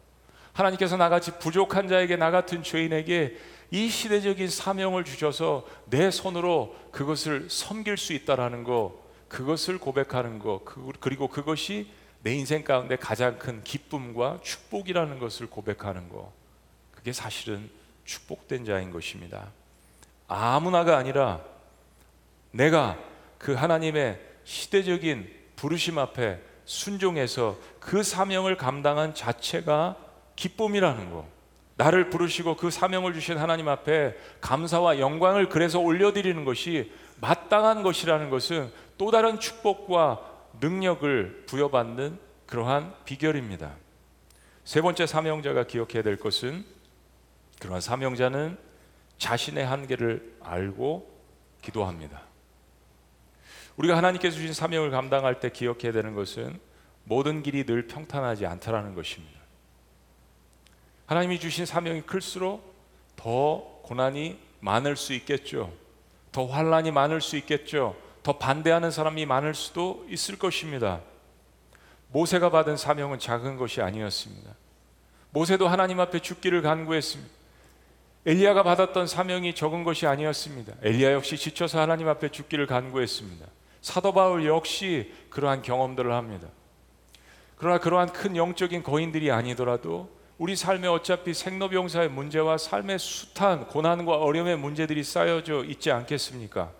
하나님께서 0.52 0.97
나같이 0.97 1.38
부족한 1.38 1.87
자에게 1.87 2.16
나 2.16 2.33
같은 2.33 2.64
죄인에게 2.64 3.38
이 3.71 3.88
시대적인 3.88 4.49
사명을 4.49 5.04
주셔서 5.04 5.64
내 5.87 6.11
손으로 6.11 6.75
그것을 6.90 7.49
섬길 7.49 7.97
수 7.97 8.12
있다라는 8.12 8.64
거, 8.64 9.00
그것을 9.28 9.78
고백하는 9.78 10.40
거, 10.40 10.62
그- 10.64 10.92
그리고 10.99 11.28
그것이 11.28 11.88
내 12.23 12.35
인생 12.35 12.64
가운데 12.64 12.97
가장 12.97 13.38
큰 13.38 13.62
기쁨과 13.62 14.40
축복이라는 14.42 15.21
것을 15.21 15.49
고백하는 15.49 16.09
거. 16.09 16.33
그게 16.90 17.12
사실은 17.12 17.71
축복된 18.04 18.64
자인 18.64 18.90
것입니다. 18.90 19.52
아무나가 20.28 20.97
아니라 20.97 21.40
내가 22.50 22.99
그 23.38 23.52
하나님의 23.54 24.21
시대적인 24.45 25.28
부르심 25.57 25.99
앞에 25.99 26.40
순종해서 26.64 27.59
그 27.81 28.02
사명을 28.02 28.57
감당한 28.57 29.14
자체가 29.14 29.97
기쁨이라는 30.37 31.11
거. 31.11 31.26
나를 31.76 32.09
부르시고 32.11 32.57
그 32.57 32.71
사명을 32.71 33.14
주신 33.14 33.37
하나님 33.37 33.69
앞에 33.69 34.16
감사와 34.40 35.00
영광을 35.00 35.49
그래서 35.49 35.81
올려드리는 35.81 36.45
것이 36.45 36.93
마땅한 37.21 37.83
것이라는 37.83 38.31
것은 38.31 38.71
또 38.97 39.11
다른 39.11 39.40
축복과 39.40 40.21
능력을 40.61 41.47
부여받는 41.47 42.19
그러한 42.47 42.95
비결입니다. 43.04 43.73
세 44.64 44.81
번째 44.81 45.07
사명자가 45.07 45.64
기억해야 45.64 46.02
될 46.02 46.16
것은 46.16 46.64
그러한 47.61 47.81
사명자는 47.81 48.57
자신의 49.25 49.64
한계를 49.64 50.37
알고 50.43 51.11
기도합니다. 51.62 52.21
우리가 53.76 53.97
하나님께서 53.97 54.37
주신 54.37 54.52
사명을 54.52 54.90
감당할 54.90 55.40
때 55.40 55.49
기억해야 55.49 55.93
되는 55.93 56.14
것은 56.14 56.61
모든 57.04 57.43
길이 57.43 57.64
늘 57.64 57.87
평탄하지 57.87 58.45
않다라는 58.45 58.95
것입니다. 58.95 59.40
하나님이 61.07 61.40
주신 61.40 61.64
사명이 61.64 62.02
클수록 62.02 62.75
더 63.16 63.81
고난이 63.85 64.38
많을 64.61 64.95
수 64.95 65.14
있겠죠. 65.14 65.73
더 66.31 66.45
환란이 66.45 66.90
많을 66.90 67.23
수 67.23 67.38
있겠죠. 67.38 67.97
더 68.23 68.37
반대하는 68.37 68.90
사람이 68.90 69.25
많을 69.25 69.54
수도 69.54 70.04
있을 70.11 70.38
것입니다. 70.38 71.00
모세가 72.12 72.50
받은 72.50 72.76
사명은 72.76 73.21
작은 73.21 73.57
것이 73.57 73.81
아니었습니다. 73.81 74.50
모세도 75.31 75.66
하나님 75.66 75.99
앞에 75.99 76.19
죽기를 76.19 76.61
간구했습니다. 76.61 77.44
엘리야가 78.26 78.62
받았던 78.62 79.07
사명이 79.07 79.54
적은 79.54 79.85
것이 79.85 80.07
아니었습니다. 80.07 80.75
엘리야 80.83 81.12
역시 81.12 81.37
지쳐서 81.37 81.78
하나님 81.81 82.09
앞에 82.09 82.31
죽기를 82.31 82.66
간구했습니다. 82.66 83.47
사도 83.83 84.12
바울 84.14 84.47
역시 84.47 85.12
그러한 85.28 85.61
경험들을 85.61 86.11
합니다. 86.12 86.49
그러나 87.57 87.78
그러한 87.78 88.12
큰 88.12 88.35
영적인 88.35 88.83
거인들이 88.83 89.31
아니더라도 89.31 90.11
우리 90.38 90.57
삶에 90.57 90.88
어차피 90.88 91.35
생로병사의 91.35 92.09
문제와 92.09 92.59
삶의 92.59 92.99
숱한 92.99 93.69
고난과 93.69 94.16
어려움의 94.16 94.57
문제들이 94.57 95.04
쌓여져 95.04 95.64
있지 95.64 95.90
않겠습니까? 95.90 96.73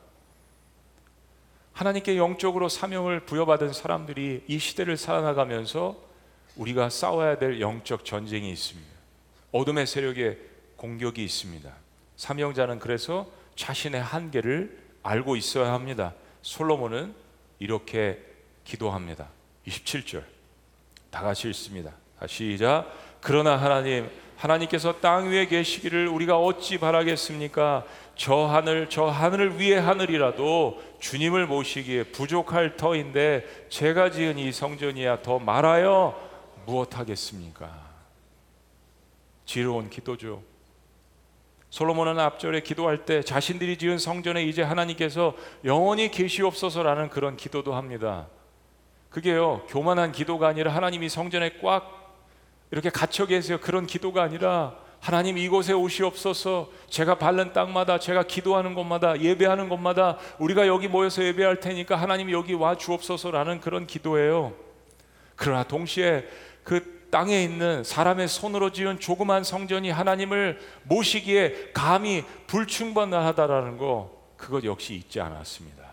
하나님께 1.72 2.16
영적으로 2.16 2.68
사명을 2.68 3.20
부여받은 3.20 3.72
사람들이 3.72 4.44
이 4.46 4.58
시대를 4.58 4.96
살아나가면서 4.96 5.96
우리가 6.56 6.88
싸워야 6.88 7.38
될 7.38 7.60
영적 7.60 8.04
전쟁이 8.04 8.50
있습니다. 8.50 8.90
어둠의 9.52 9.86
세력의 9.86 10.38
공격이 10.84 11.24
있습니다. 11.24 11.72
사명자는 12.16 12.78
그래서 12.78 13.26
자신의 13.56 14.02
한계를 14.02 14.78
알고 15.02 15.34
있어야 15.36 15.72
합니다. 15.72 16.12
솔로몬은 16.42 17.14
이렇게 17.58 18.20
기도합니다. 18.64 19.30
27절. 19.66 20.22
다 21.10 21.22
같이 21.22 21.48
읽습니다. 21.48 21.92
시작. 22.26 22.92
그러나 23.22 23.56
하나님, 23.56 24.10
하나님께서 24.36 25.00
땅 25.00 25.30
위에 25.30 25.46
계시기를 25.46 26.06
우리가 26.08 26.38
어찌 26.38 26.76
바라겠습니까? 26.76 27.86
저 28.14 28.44
하늘, 28.44 28.90
저 28.90 29.06
하늘을 29.06 29.58
위에 29.58 29.78
하늘이라도 29.78 30.82
주님을 31.00 31.46
모시기에 31.46 32.04
부족할 32.12 32.76
터인데 32.76 33.66
제가 33.70 34.10
지은 34.10 34.36
이 34.36 34.52
성전이야 34.52 35.23
더 35.23 35.38
말하여 35.38 36.14
무엇하겠습니까? 36.66 37.73
지혜로운 39.47 39.88
기도죠. 39.88 40.53
솔로몬은 41.75 42.21
앞절에 42.21 42.60
기도할 42.60 43.04
때 43.04 43.25
자신들이 43.25 43.78
지은 43.78 43.99
성전에 43.99 44.45
이제 44.45 44.63
하나님께서 44.63 45.34
영원히 45.65 46.08
계시옵소서라는 46.08 47.10
그런 47.10 47.37
기도도 47.37 47.75
합니다. 47.75 48.28
그게요, 49.10 49.65
교만한 49.67 50.13
기도가 50.13 50.47
아니라 50.47 50.73
하나님이 50.73 51.08
성전에 51.08 51.58
꽉 51.60 52.15
이렇게 52.71 52.91
갇혀 52.91 53.26
계세요. 53.26 53.58
그런 53.60 53.89
기도가 53.89 54.23
아니라 54.23 54.76
하나님 55.00 55.37
이곳에 55.37 55.73
오시옵소서. 55.73 56.71
제가 56.91 57.19
밟는 57.19 57.52
땅마다 57.52 57.99
제가 57.99 58.23
기도하는 58.23 58.76
곳마다 58.76 59.21
예배하는 59.21 59.69
곳마다 59.69 60.19
우리가 60.39 60.69
여기 60.69 60.87
모여서 60.87 61.25
예배할 61.25 61.58
테니까 61.58 61.97
하나님 61.97 62.30
여기 62.30 62.54
와 62.54 62.76
주옵소서라는 62.76 63.60
그런 63.60 63.89
기도예요. 63.89 64.52
그러나 65.34 65.65
동시에 65.65 66.25
그 66.63 66.94
땅에 67.14 67.44
있는 67.44 67.84
사람의 67.84 68.26
손으로 68.26 68.72
지은 68.72 68.98
조그만 68.98 69.44
성전이 69.44 69.88
하나님을 69.88 70.58
모시기에 70.82 71.70
감히 71.72 72.24
불충분하다라는 72.48 73.78
거 73.78 74.10
그것 74.36 74.64
역시 74.64 74.94
잊지 74.94 75.20
않았습니다. 75.20 75.84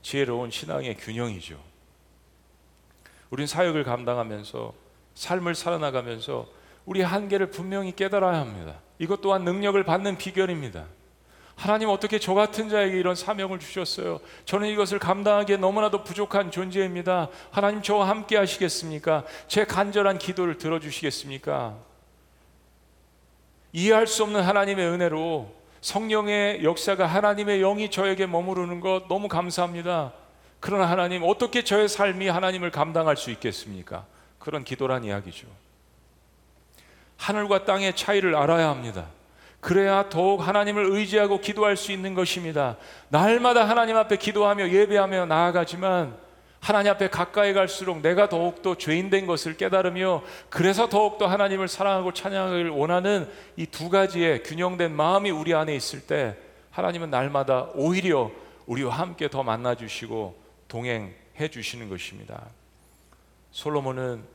지혜로운 0.00 0.50
신앙의 0.50 0.96
균형이죠. 0.96 1.62
우린 3.28 3.46
사역을 3.46 3.84
감당하면서 3.84 4.72
삶을 5.12 5.54
살아나가면서 5.54 6.46
우리 6.86 7.02
한계를 7.02 7.50
분명히 7.50 7.94
깨달아야 7.94 8.40
합니다. 8.40 8.80
이것 8.98 9.20
또한 9.20 9.44
능력을 9.44 9.82
받는 9.84 10.16
비결입니다. 10.16 10.86
하나님 11.56 11.88
어떻게 11.88 12.18
저 12.18 12.34
같은 12.34 12.68
자에게 12.68 12.98
이런 12.98 13.14
사명을 13.14 13.58
주셨어요? 13.58 14.20
저는 14.44 14.68
이것을 14.68 14.98
감당하기에 14.98 15.56
너무나도 15.58 16.02
부족한 16.02 16.50
존재입니다. 16.50 17.28
하나님 17.50 17.80
저와 17.80 18.08
함께 18.08 18.36
하시겠습니까? 18.36 19.24
제 19.46 19.64
간절한 19.64 20.18
기도를 20.18 20.58
들어주시겠습니까? 20.58 21.76
이해할 23.72 24.06
수 24.06 24.22
없는 24.24 24.42
하나님의 24.42 24.86
은혜로 24.86 25.52
성령의 25.80 26.64
역사가 26.64 27.06
하나님의 27.06 27.60
영이 27.60 27.90
저에게 27.90 28.26
머무르는 28.26 28.80
것 28.80 29.06
너무 29.08 29.28
감사합니다. 29.28 30.12
그러나 30.60 30.88
하나님 30.88 31.22
어떻게 31.24 31.62
저의 31.62 31.88
삶이 31.88 32.28
하나님을 32.28 32.70
감당할 32.70 33.16
수 33.16 33.30
있겠습니까? 33.30 34.06
그런 34.38 34.64
기도란 34.64 35.04
이야기죠. 35.04 35.46
하늘과 37.16 37.64
땅의 37.64 37.96
차이를 37.96 38.34
알아야 38.34 38.68
합니다. 38.68 39.06
그래야 39.64 40.10
더욱 40.10 40.46
하나님을 40.46 40.84
의지하고 40.90 41.40
기도할 41.40 41.78
수 41.78 41.90
있는 41.90 42.12
것입니다. 42.12 42.76
날마다 43.08 43.66
하나님 43.66 43.96
앞에 43.96 44.16
기도하며 44.18 44.68
예배하며 44.68 45.24
나아가지만 45.24 46.14
하나님 46.60 46.92
앞에 46.92 47.08
가까이 47.08 47.54
갈수록 47.54 48.02
내가 48.02 48.28
더욱더 48.28 48.74
죄인된 48.74 49.26
것을 49.26 49.56
깨달으며 49.56 50.22
그래서 50.50 50.90
더욱더 50.90 51.26
하나님을 51.26 51.68
사랑하고 51.68 52.12
찬양을 52.12 52.68
원하는 52.68 53.26
이 53.56 53.64
두 53.64 53.88
가지의 53.88 54.42
균형된 54.42 54.92
마음이 54.92 55.30
우리 55.30 55.54
안에 55.54 55.74
있을 55.74 56.02
때 56.02 56.36
하나님은 56.70 57.08
날마다 57.08 57.68
오히려 57.74 58.30
우리와 58.66 58.94
함께 58.94 59.30
더 59.30 59.42
만나 59.42 59.74
주시고 59.74 60.38
동행해 60.68 61.48
주시는 61.50 61.88
것입니다. 61.88 62.44
솔로몬은 63.50 64.33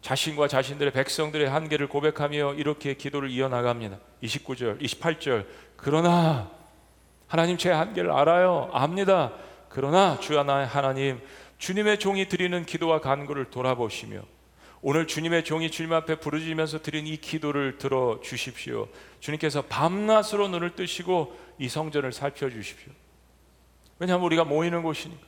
자신과 0.00 0.48
자신들의 0.48 0.92
백성들의 0.92 1.48
한계를 1.48 1.88
고백하며 1.88 2.54
이렇게 2.54 2.94
기도를 2.94 3.30
이어나갑니다. 3.30 3.98
29절, 4.22 4.80
28절. 4.80 5.46
그러나 5.76 6.50
하나님 7.26 7.58
제 7.58 7.70
한계를 7.70 8.10
알아요. 8.10 8.70
압니다. 8.72 9.32
그러나 9.68 10.18
주 10.20 10.38
하나의 10.38 10.66
하나님 10.66 11.20
주님의 11.58 11.98
종이 11.98 12.28
드리는 12.28 12.64
기도와 12.64 13.00
간구를 13.00 13.46
돌아보시며 13.50 14.20
오늘 14.80 15.06
주님의 15.06 15.44
종이 15.44 15.70
주님 15.70 15.92
앞에 15.92 16.20
부르짖으면서 16.20 16.82
드린 16.82 17.06
이 17.06 17.16
기도를 17.16 17.78
들어 17.78 18.20
주십시오. 18.22 18.88
주님께서 19.18 19.62
밤낮으로 19.62 20.48
눈을 20.48 20.76
뜨시고 20.76 21.36
이 21.58 21.68
성전을 21.68 22.12
살펴 22.12 22.48
주십시오. 22.48 22.92
왜냐하면 23.98 24.24
우리가 24.26 24.44
모이는 24.44 24.82
곳이니까. 24.82 25.26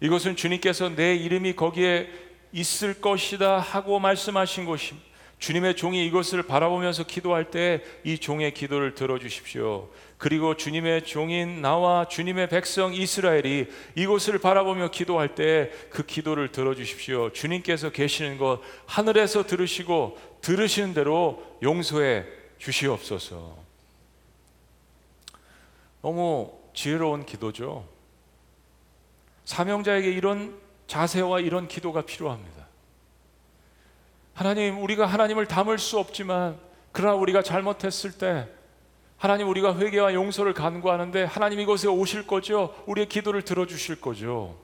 이것은 0.00 0.36
주님께서 0.36 0.90
내 0.90 1.14
이름이 1.14 1.56
거기에 1.56 2.10
있을 2.52 3.00
것이다 3.00 3.58
하고 3.58 3.98
말씀하신 3.98 4.64
곳입니다. 4.66 5.12
주님의 5.38 5.74
종이 5.74 6.06
이것을 6.06 6.44
바라보면서 6.44 7.02
기도할 7.04 7.50
때 7.50 7.82
이 8.04 8.16
종의 8.18 8.54
기도를 8.54 8.94
들어주십시오. 8.94 9.88
그리고 10.16 10.56
주님의 10.56 11.04
종인 11.04 11.60
나와 11.60 12.06
주님의 12.06 12.48
백성 12.48 12.94
이스라엘이 12.94 13.66
이곳을 13.96 14.38
바라보며 14.38 14.92
기도할 14.92 15.34
때 15.34 15.72
그 15.90 16.06
기도를 16.06 16.52
들어주십시오. 16.52 17.32
주님께서 17.32 17.90
계시는 17.90 18.38
것 18.38 18.60
하늘에서 18.86 19.44
들으시고 19.44 20.16
들으시는 20.42 20.94
대로 20.94 21.42
용서해 21.60 22.24
주시옵소서. 22.58 23.56
너무 26.02 26.52
지혜로운 26.72 27.26
기도죠. 27.26 27.84
사명자에게 29.44 30.08
이런 30.12 30.56
자세와 30.92 31.40
이런 31.40 31.68
기도가 31.68 32.02
필요합니다. 32.02 32.66
하나님, 34.34 34.82
우리가 34.82 35.06
하나님을 35.06 35.46
담을 35.46 35.78
수 35.78 35.98
없지만 35.98 36.58
그러나 36.92 37.14
우리가 37.14 37.42
잘못했을 37.42 38.12
때 38.12 38.46
하나님 39.16 39.48
우리가 39.48 39.78
회개와 39.78 40.12
용서를 40.12 40.52
간구하는데 40.52 41.24
하나님 41.24 41.60
이곳에 41.60 41.88
오실 41.88 42.26
거죠. 42.26 42.74
우리의 42.86 43.08
기도를 43.08 43.40
들어주실 43.40 44.02
거죠. 44.02 44.58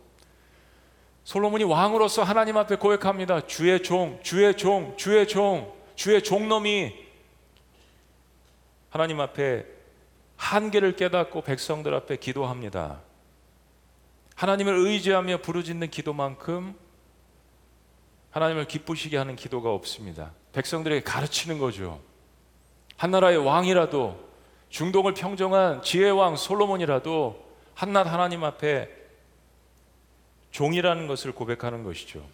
솔로몬이 1.25 1.65
왕으로서 1.65 2.25
하나님 2.25 2.59
앞에 2.59 2.77
고백합니다. 2.77 3.47
주의 3.47 3.83
종, 3.83 4.21
주의 4.23 4.55
종, 4.55 4.95
주의 4.99 5.27
종, 5.27 5.73
주의 5.95 6.23
종놈이 6.23 6.93
하나님 8.91 9.21
앞에 9.21 9.65
한계를 10.37 10.97
깨닫고 10.97 11.41
백성들 11.41 11.95
앞에 11.95 12.17
기도합니다. 12.17 13.08
하나님을 14.39 14.73
의지하며 14.73 15.39
부르짖는 15.39 15.91
기도만큼 15.91 16.77
하나님을 18.31 18.69
기쁘시게 18.69 19.17
하는 19.17 19.35
기도가 19.35 19.73
없습니다. 19.73 20.31
백성들에게 20.53 21.03
가르치는 21.03 21.59
거죠. 21.59 22.01
한 22.97 23.11
나라의 23.11 23.39
왕이라도 23.39 24.29
중동을 24.69 25.15
평정한 25.15 25.83
지혜왕 25.83 26.37
솔로몬이라도 26.37 27.49
한낱 27.75 28.07
하나님 28.07 28.45
앞에 28.45 28.89
종이라는 30.53 31.09
것을 31.09 31.33
고백하는 31.33 31.83
것이죠. 31.83 32.25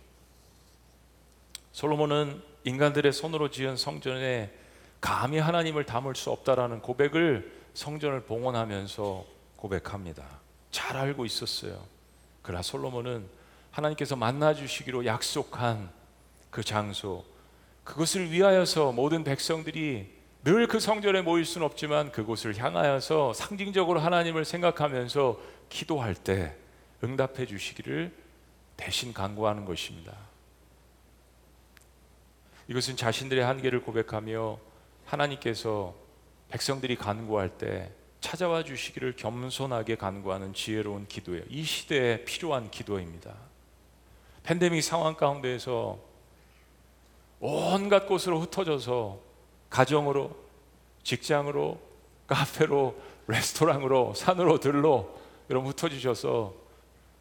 솔로몬은 1.72 2.42
인간들의 2.64 3.14
손으로 3.14 3.50
지은 3.50 3.78
성전에 3.78 4.52
감히 5.00 5.38
하나님을 5.38 5.86
담을 5.86 6.14
수 6.16 6.30
없다라는 6.30 6.82
고백을 6.82 7.50
성전을 7.72 8.24
봉헌하면서 8.24 9.24
고백합니다. 9.56 10.24
잘 10.70 10.98
알고 10.98 11.24
있었어요. 11.24 11.93
그러나 12.44 12.62
솔로몬은 12.62 13.26
하나님께서 13.72 14.14
만나 14.14 14.54
주시기로 14.54 15.04
약속한 15.06 15.90
그 16.50 16.62
장소 16.62 17.24
그것을 17.82 18.30
위하여서 18.30 18.92
모든 18.92 19.24
백성들이 19.24 20.14
늘 20.44 20.66
그 20.68 20.78
성전에 20.78 21.22
모일 21.22 21.46
수는 21.46 21.64
없지만 21.66 22.12
그곳을 22.12 22.58
향하여서 22.58 23.32
상징적으로 23.32 23.98
하나님을 23.98 24.44
생각하면서 24.44 25.40
기도할 25.70 26.14
때 26.14 26.54
응답해 27.02 27.46
주시기를 27.46 28.14
대신 28.76 29.14
간구하는 29.14 29.64
것입니다. 29.64 30.12
이것은 32.68 32.96
자신들의 32.96 33.42
한계를 33.42 33.80
고백하며 33.80 34.58
하나님께서 35.06 35.94
백성들이 36.50 36.96
간구할 36.96 37.56
때 37.56 37.90
찾아와 38.24 38.64
주시기를 38.64 39.16
겸손하게 39.16 39.96
간구하는 39.96 40.54
지혜로운 40.54 41.06
기도예요. 41.06 41.42
이 41.50 41.62
시대에 41.62 42.24
필요한 42.24 42.70
기도입니다. 42.70 43.34
팬데믹 44.44 44.82
상황 44.82 45.14
가운데에서 45.14 45.98
온갖 47.38 48.06
곳으로 48.06 48.40
흩어져서 48.40 49.20
가정으로, 49.68 50.34
직장으로, 51.02 51.78
카페로, 52.26 52.98
레스토랑으로, 53.26 54.14
산으로, 54.14 54.58
들로 54.58 55.20
여러분 55.50 55.70
흩어지셔서 55.72 56.54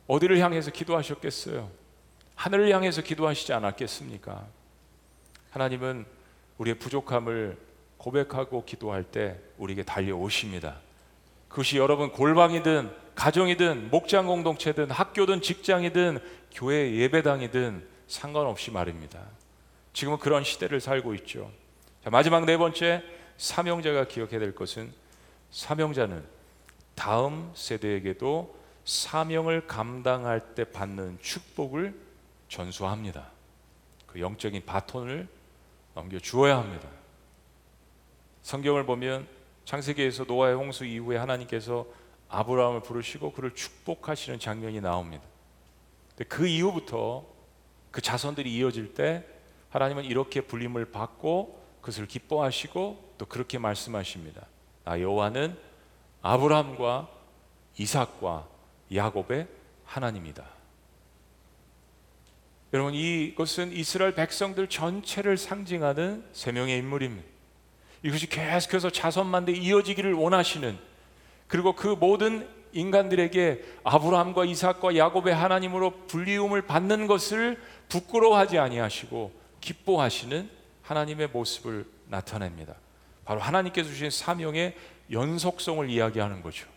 어디를 0.07 0.39
향해서 0.39 0.71
기도하셨겠어요? 0.71 1.69
하늘을 2.35 2.73
향해서 2.73 3.01
기도하시지 3.01 3.51
않았겠습니까? 3.51 4.47
하나님은 5.49 6.05
우리의 6.59 6.79
부족함을 6.79 7.57
고백하고 7.97 8.63
기도할 8.63 9.03
때 9.03 9.37
우리에게 9.57 9.83
달려오십니다. 9.83 10.77
그것이 11.53 11.77
여러분 11.77 12.11
골방이든 12.11 12.91
가정이든 13.13 13.91
목장 13.91 14.25
공동체든 14.25 14.89
학교든 14.89 15.43
직장이든 15.43 16.17
교회 16.51 16.95
예배당이든 16.95 17.87
상관없이 18.07 18.71
말입니다. 18.71 19.21
지금은 19.93 20.17
그런 20.17 20.43
시대를 20.43 20.81
살고 20.81 21.13
있죠. 21.13 21.51
자, 22.03 22.09
마지막 22.09 22.45
네 22.45 22.57
번째 22.57 23.03
사명자가 23.37 24.07
기억해야 24.07 24.39
될 24.39 24.55
것은 24.55 24.91
사명자는 25.51 26.25
다음 26.95 27.51
세대에게도 27.53 28.57
사명을 28.83 29.67
감당할 29.67 30.55
때 30.55 30.63
받는 30.63 31.19
축복을 31.21 31.93
전수합니다. 32.49 33.29
그 34.07 34.19
영적인 34.19 34.65
바톤을 34.65 35.27
넘겨 35.93 36.17
주어야 36.17 36.57
합니다. 36.57 36.89
성경을 38.41 38.87
보면 38.87 39.42
창세기에서 39.65 40.25
노아의 40.25 40.55
홍수 40.55 40.85
이후에 40.85 41.17
하나님께서 41.17 41.85
아브라함을 42.29 42.81
부르시고 42.81 43.33
그를 43.33 43.53
축복하시는 43.53 44.39
장면이 44.39 44.81
나옵니다. 44.81 45.23
그 46.27 46.47
이후부터 46.47 47.25
그 47.91 48.01
자손들이 48.01 48.53
이어질 48.55 48.93
때 48.93 49.23
하나님은 49.69 50.03
이렇게 50.05 50.41
불림을 50.41 50.91
받고 50.91 51.61
그것을 51.81 52.07
기뻐하시고 52.07 53.15
또 53.17 53.25
그렇게 53.25 53.57
말씀하십니다. 53.57 54.45
나 54.83 54.99
여호와는 54.99 55.57
아브라함과 56.21 57.09
이삭과 57.77 58.47
야곱의 58.93 59.47
하나님이다. 59.85 60.45
여러분 62.73 62.95
이것은 62.95 63.71
이스라엘 63.71 64.15
백성들 64.15 64.67
전체를 64.67 65.37
상징하는 65.37 66.27
세 66.33 66.51
명의 66.51 66.77
인물입니다. 66.79 67.32
이것이 68.03 68.27
계속해서 68.27 68.89
자손만대 68.89 69.53
이어지기를 69.53 70.13
원하시는 70.13 70.77
그리고 71.47 71.73
그 71.73 71.87
모든 71.87 72.47
인간들에게 72.73 73.63
아브라함과 73.83 74.45
이삭과 74.45 74.97
야곱의 74.97 75.33
하나님으로 75.33 75.91
불리움을 76.07 76.63
받는 76.63 77.07
것을 77.07 77.61
부끄러워하지 77.89 78.57
아니하시고 78.57 79.31
기뻐하시는 79.61 80.49
하나님의 80.81 81.29
모습을 81.29 81.85
나타냅니다. 82.07 82.75
바로 83.25 83.39
하나님께서 83.39 83.89
주신 83.89 84.09
사명의 84.09 84.75
연속성을 85.11 85.89
이야기하는 85.89 86.41
거죠. 86.41 86.67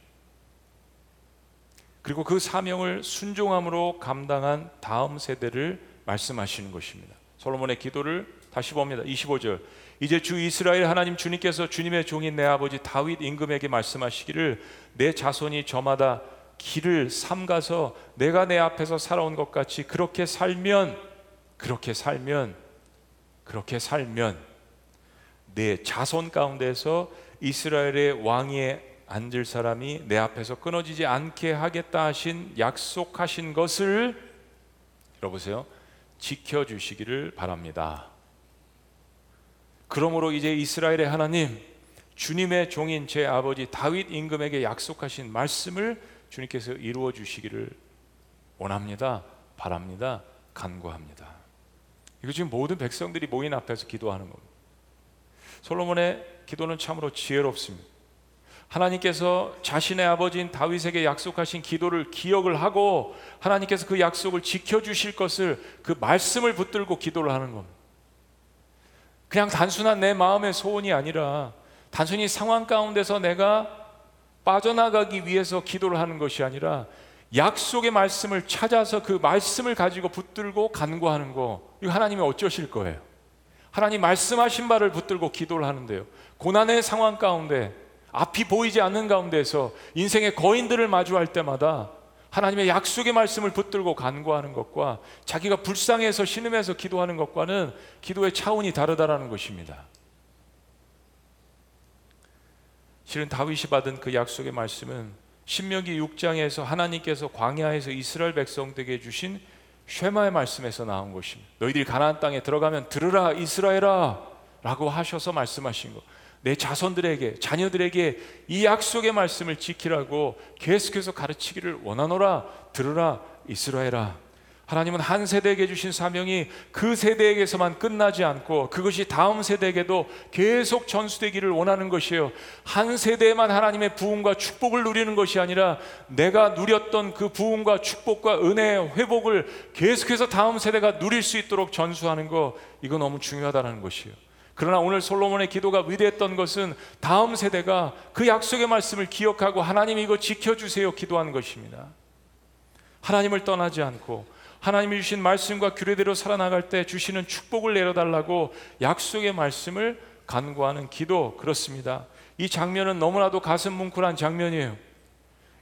그리고 2.02 2.22
그 2.22 2.38
사명을 2.38 3.02
순종함으로 3.02 3.98
감당한 3.98 4.70
다음 4.80 5.18
세대를 5.18 5.80
말씀하시는 6.04 6.70
것입니다. 6.70 7.16
솔로몬의 7.38 7.80
기도를 7.80 8.32
다시 8.52 8.74
봅니다. 8.74 9.02
25절. 9.02 9.60
이제 9.98 10.20
주 10.20 10.38
이스라엘 10.38 10.86
하나님 10.86 11.16
주님께서 11.16 11.68
주님의 11.68 12.04
종인 12.04 12.36
내 12.36 12.44
아버지 12.44 12.78
다윗 12.82 13.22
임금에게 13.22 13.68
말씀하시기를 13.68 14.62
내 14.94 15.12
자손이 15.12 15.64
저마다 15.64 16.22
길을 16.58 17.10
삼가서 17.10 17.96
내가 18.14 18.46
내 18.46 18.58
앞에서 18.58 18.98
살아온 18.98 19.36
것 19.36 19.50
같이 19.50 19.84
그렇게 19.84 20.26
살면 20.26 20.98
그렇게 21.56 21.94
살면 21.94 22.54
그렇게 23.44 23.78
살면 23.78 24.38
내 25.54 25.82
자손 25.82 26.30
가운데서 26.30 27.10
이스라엘의 27.40 28.24
왕위에 28.24 28.96
앉을 29.06 29.44
사람이 29.44 30.02
내 30.06 30.18
앞에서 30.18 30.56
끊어지지 30.56 31.06
않게 31.06 31.52
하겠다 31.52 32.06
하신 32.06 32.54
약속하신 32.58 33.54
것을 33.54 34.20
여러보세요. 35.22 35.64
지켜 36.18 36.64
주시기를 36.66 37.32
바랍니다. 37.36 38.15
그러므로 39.96 40.30
이제 40.30 40.54
이스라엘의 40.54 41.08
하나님 41.08 41.58
주님의 42.16 42.68
종인 42.68 43.06
제 43.06 43.24
아버지 43.24 43.66
다윗 43.70 44.10
임금에게 44.10 44.62
약속하신 44.62 45.32
말씀을 45.32 45.98
주님께서 46.28 46.72
이루어 46.72 47.12
주시기를 47.12 47.70
원합니다. 48.58 49.22
바랍니다. 49.56 50.22
간구합니다. 50.52 51.26
이거 52.22 52.30
지금 52.30 52.50
모든 52.50 52.76
백성들이 52.76 53.26
모인 53.28 53.54
앞에서 53.54 53.86
기도하는 53.86 54.26
겁니다. 54.26 54.52
솔로몬의 55.62 56.42
기도는 56.44 56.76
참으로 56.76 57.10
지혜롭습니다. 57.10 57.88
하나님께서 58.68 59.56
자신의 59.62 60.04
아버지인 60.04 60.52
다윗에게 60.52 61.06
약속하신 61.06 61.62
기도를 61.62 62.10
기억을 62.10 62.60
하고 62.60 63.16
하나님께서 63.40 63.86
그 63.86 63.98
약속을 63.98 64.42
지켜 64.42 64.82
주실 64.82 65.16
것을 65.16 65.58
그 65.82 65.94
말씀을 65.98 66.54
붙들고 66.54 66.98
기도를 66.98 67.32
하는 67.32 67.52
겁니다. 67.52 67.75
그냥 69.28 69.48
단순한 69.48 70.00
내 70.00 70.14
마음의 70.14 70.52
소원이 70.52 70.92
아니라 70.92 71.52
단순히 71.90 72.28
상황 72.28 72.66
가운데서 72.66 73.18
내가 73.18 73.68
빠져나가기 74.44 75.26
위해서 75.26 75.62
기도를 75.62 75.98
하는 75.98 76.18
것이 76.18 76.44
아니라 76.44 76.86
약속의 77.34 77.90
말씀을 77.90 78.46
찾아서 78.46 79.02
그 79.02 79.18
말씀을 79.20 79.74
가지고 79.74 80.08
붙들고 80.08 80.68
간구하는 80.68 81.34
거 81.34 81.62
이거 81.82 81.90
하나님이 81.90 82.22
어쩌실 82.22 82.70
거예요? 82.70 83.00
하나님 83.70 84.00
말씀하신 84.00 84.68
바를 84.68 84.90
붙들고 84.92 85.32
기도를 85.32 85.66
하는데요. 85.66 86.06
고난의 86.38 86.82
상황 86.82 87.18
가운데 87.18 87.74
앞이 88.12 88.44
보이지 88.44 88.80
않는 88.80 89.08
가운데서 89.08 89.72
인생의 89.94 90.36
거인들을 90.36 90.86
마주할 90.88 91.26
때마다 91.26 91.90
하나님의 92.36 92.68
약속의 92.68 93.14
말씀을 93.14 93.50
붙들고 93.52 93.94
간구하는 93.94 94.52
것과 94.52 95.00
자기가 95.24 95.62
불쌍해서 95.62 96.26
신음해서 96.26 96.74
기도하는 96.74 97.16
것과는 97.16 97.72
기도의 98.02 98.34
차원이 98.34 98.72
다르다라는 98.72 99.30
것입니다. 99.30 99.86
실은 103.06 103.30
다윗이 103.30 103.70
받은 103.70 104.00
그 104.00 104.12
약속의 104.12 104.52
말씀은 104.52 105.12
신명기 105.46 105.98
6장에서 105.98 106.62
하나님께서 106.62 107.28
광야에서 107.28 107.90
이스라엘 107.90 108.34
백성들에게 108.34 109.00
주신 109.00 109.40
쉐마의 109.86 110.30
말씀에서 110.30 110.84
나온 110.84 111.14
것입니다. 111.14 111.50
너희들이 111.58 111.86
가나안 111.86 112.20
땅에 112.20 112.42
들어가면 112.42 112.90
들으라 112.90 113.32
이스라엘아 113.32 114.20
라고 114.62 114.90
하셔서 114.90 115.32
말씀하신 115.32 115.94
것. 115.94 116.02
내 116.46 116.54
자손들에게 116.54 117.40
자녀들에게 117.40 118.18
이 118.46 118.64
약속의 118.64 119.10
말씀을 119.10 119.56
지키라고 119.56 120.36
계속해서 120.60 121.10
가르치기를 121.10 121.80
원하노라 121.82 122.44
들으라 122.72 123.20
이스라엘아 123.48 124.16
하나님은 124.66 125.00
한 125.00 125.26
세대에게 125.26 125.66
주신 125.66 125.90
사명이 125.90 126.46
그 126.70 126.94
세대에게서만 126.94 127.80
끝나지 127.80 128.22
않고 128.22 128.70
그것이 128.70 129.08
다음 129.08 129.42
세대에게도 129.42 130.08
계속 130.30 130.86
전수되기를 130.86 131.50
원하는 131.50 131.88
것이에요. 131.88 132.30
한 132.62 132.96
세대에만 132.96 133.50
하나님의 133.50 133.96
부흥과 133.96 134.34
축복을 134.34 134.84
누리는 134.84 135.16
것이 135.16 135.40
아니라 135.40 135.78
내가 136.06 136.50
누렸던 136.50 137.14
그 137.14 137.28
부흥과 137.28 137.80
축복과 137.80 138.38
은혜의 138.38 138.92
회복을 138.96 139.48
계속해서 139.74 140.28
다음 140.28 140.60
세대가 140.60 141.00
누릴 141.00 141.24
수 141.24 141.38
있도록 141.38 141.72
전수하는 141.72 142.28
거 142.28 142.56
이거 142.82 142.98
너무 142.98 143.18
중요하다는 143.18 143.82
것이에요. 143.82 144.25
그러나 144.56 144.78
오늘 144.78 145.02
솔로몬의 145.02 145.48
기도가 145.48 145.84
위대했던 145.86 146.34
것은 146.34 146.74
다음 146.98 147.36
세대가 147.36 147.92
그 148.14 148.26
약속의 148.26 148.66
말씀을 148.66 149.06
기억하고 149.06 149.60
하나님 149.60 149.98
이거 149.98 150.18
지켜주세요 150.18 150.92
기도한 150.92 151.30
것입니다. 151.30 151.88
하나님을 153.02 153.44
떠나지 153.44 153.82
않고 153.82 154.26
하나님이 154.60 154.96
주신 154.96 155.22
말씀과 155.22 155.74
규례대로 155.74 156.14
살아나갈 156.14 156.70
때 156.70 156.84
주시는 156.84 157.28
축복을 157.28 157.74
내려달라고 157.74 158.54
약속의 158.80 159.34
말씀을 159.34 160.00
간구하는 160.26 160.88
기도 160.88 161.36
그렇습니다. 161.36 162.06
이 162.38 162.48
장면은 162.48 162.98
너무나도 162.98 163.40
가슴 163.40 163.74
뭉클한 163.74 164.16
장면이에요. 164.16 164.85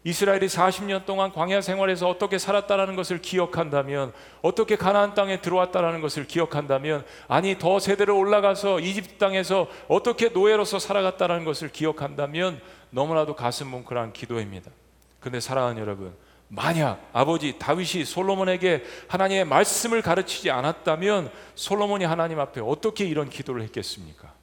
이스라엘이 0.04 0.46
40년 0.46 1.06
동안 1.06 1.32
광야 1.32 1.62
생활에서 1.62 2.08
어떻게 2.08 2.38
살았다라는 2.38 2.94
것을 2.94 3.22
기억한다면 3.22 4.12
어떻게 4.42 4.76
가나안 4.76 5.14
땅에 5.14 5.40
들어왔다라는 5.40 6.02
것을 6.02 6.26
기억한다면 6.26 7.04
아니 7.26 7.58
더 7.58 7.78
세대를 7.78 8.12
올라가서 8.12 8.80
이집트 8.80 9.14
땅에서 9.16 9.66
어떻게 9.88 10.28
노예로서 10.28 10.78
살아갔다라는 10.78 11.46
것을 11.46 11.70
기억한다면 11.72 12.60
너무나도 12.90 13.34
가슴 13.34 13.68
뭉클한 13.68 14.12
기도입니다. 14.12 14.70
근데 15.20 15.40
사랑하는 15.40 15.80
여러분 15.80 16.14
만약 16.48 17.08
아버지 17.14 17.58
다윗이 17.58 18.04
솔로몬에게 18.04 18.84
하나님의 19.08 19.46
말씀을 19.46 20.02
가르치지 20.02 20.50
않았다면 20.50 21.30
솔로몬이 21.54 22.04
하나님 22.04 22.38
앞에 22.40 22.60
어떻게 22.60 23.06
이런 23.06 23.30
기도를 23.30 23.62
했겠습니까? 23.62 24.34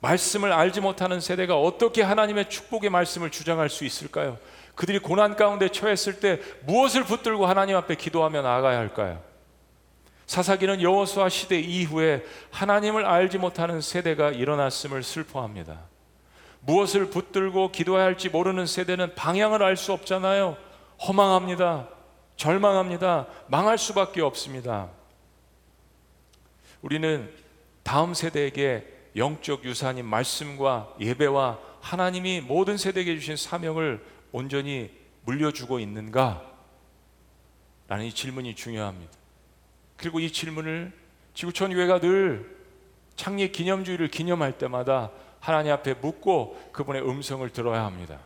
말씀을 0.00 0.52
알지 0.52 0.80
못하는 0.80 1.20
세대가 1.20 1.60
어떻게 1.60 2.02
하나님의 2.02 2.48
축복의 2.48 2.90
말씀을 2.90 3.30
주장할 3.30 3.68
수 3.68 3.84
있을까요? 3.84 4.38
그들이 4.74 5.00
고난 5.00 5.34
가운데 5.34 5.68
처했을 5.68 6.20
때 6.20 6.40
무엇을 6.64 7.04
붙들고 7.04 7.46
하나님 7.46 7.76
앞에 7.76 7.96
기도하며 7.96 8.42
나아가야 8.42 8.78
할까요? 8.78 9.20
사사기는 10.26 10.82
여호수아 10.82 11.28
시대 11.30 11.58
이후에 11.58 12.24
하나님을 12.50 13.04
알지 13.06 13.38
못하는 13.38 13.80
세대가 13.80 14.30
일어났음을 14.30 15.02
슬퍼합니다. 15.02 15.80
무엇을 16.60 17.06
붙들고 17.10 17.72
기도해야 17.72 18.04
할지 18.04 18.28
모르는 18.28 18.66
세대는 18.66 19.14
방향을 19.14 19.62
알 19.62 19.76
수 19.76 19.92
없잖아요. 19.92 20.56
허망합니다. 21.06 21.88
절망합니다. 22.36 23.26
망할 23.48 23.78
수밖에 23.78 24.20
없습니다. 24.20 24.88
우리는 26.82 27.32
다음 27.82 28.14
세대에게 28.14 28.97
영적 29.18 29.64
유산인 29.64 30.06
말씀과 30.06 30.94
예배와 31.00 31.58
하나님이 31.80 32.40
모든 32.40 32.76
세대에게 32.76 33.16
주신 33.16 33.36
사명을 33.36 34.04
온전히 34.32 34.90
물려주고 35.24 35.80
있는가? 35.80 36.44
라는 37.88 38.04
이 38.04 38.12
질문이 38.12 38.54
중요합니다. 38.54 39.12
그리고 39.96 40.20
이 40.20 40.30
질문을 40.30 40.92
지구촌 41.34 41.72
교회가 41.72 42.00
늘 42.00 42.56
창립 43.16 43.52
기념주의를 43.52 44.08
기념할 44.08 44.58
때마다 44.58 45.10
하나님 45.40 45.72
앞에 45.72 45.94
묻고 45.94 46.70
그분의 46.72 47.02
음성을 47.08 47.48
들어야 47.50 47.84
합니다. 47.84 48.20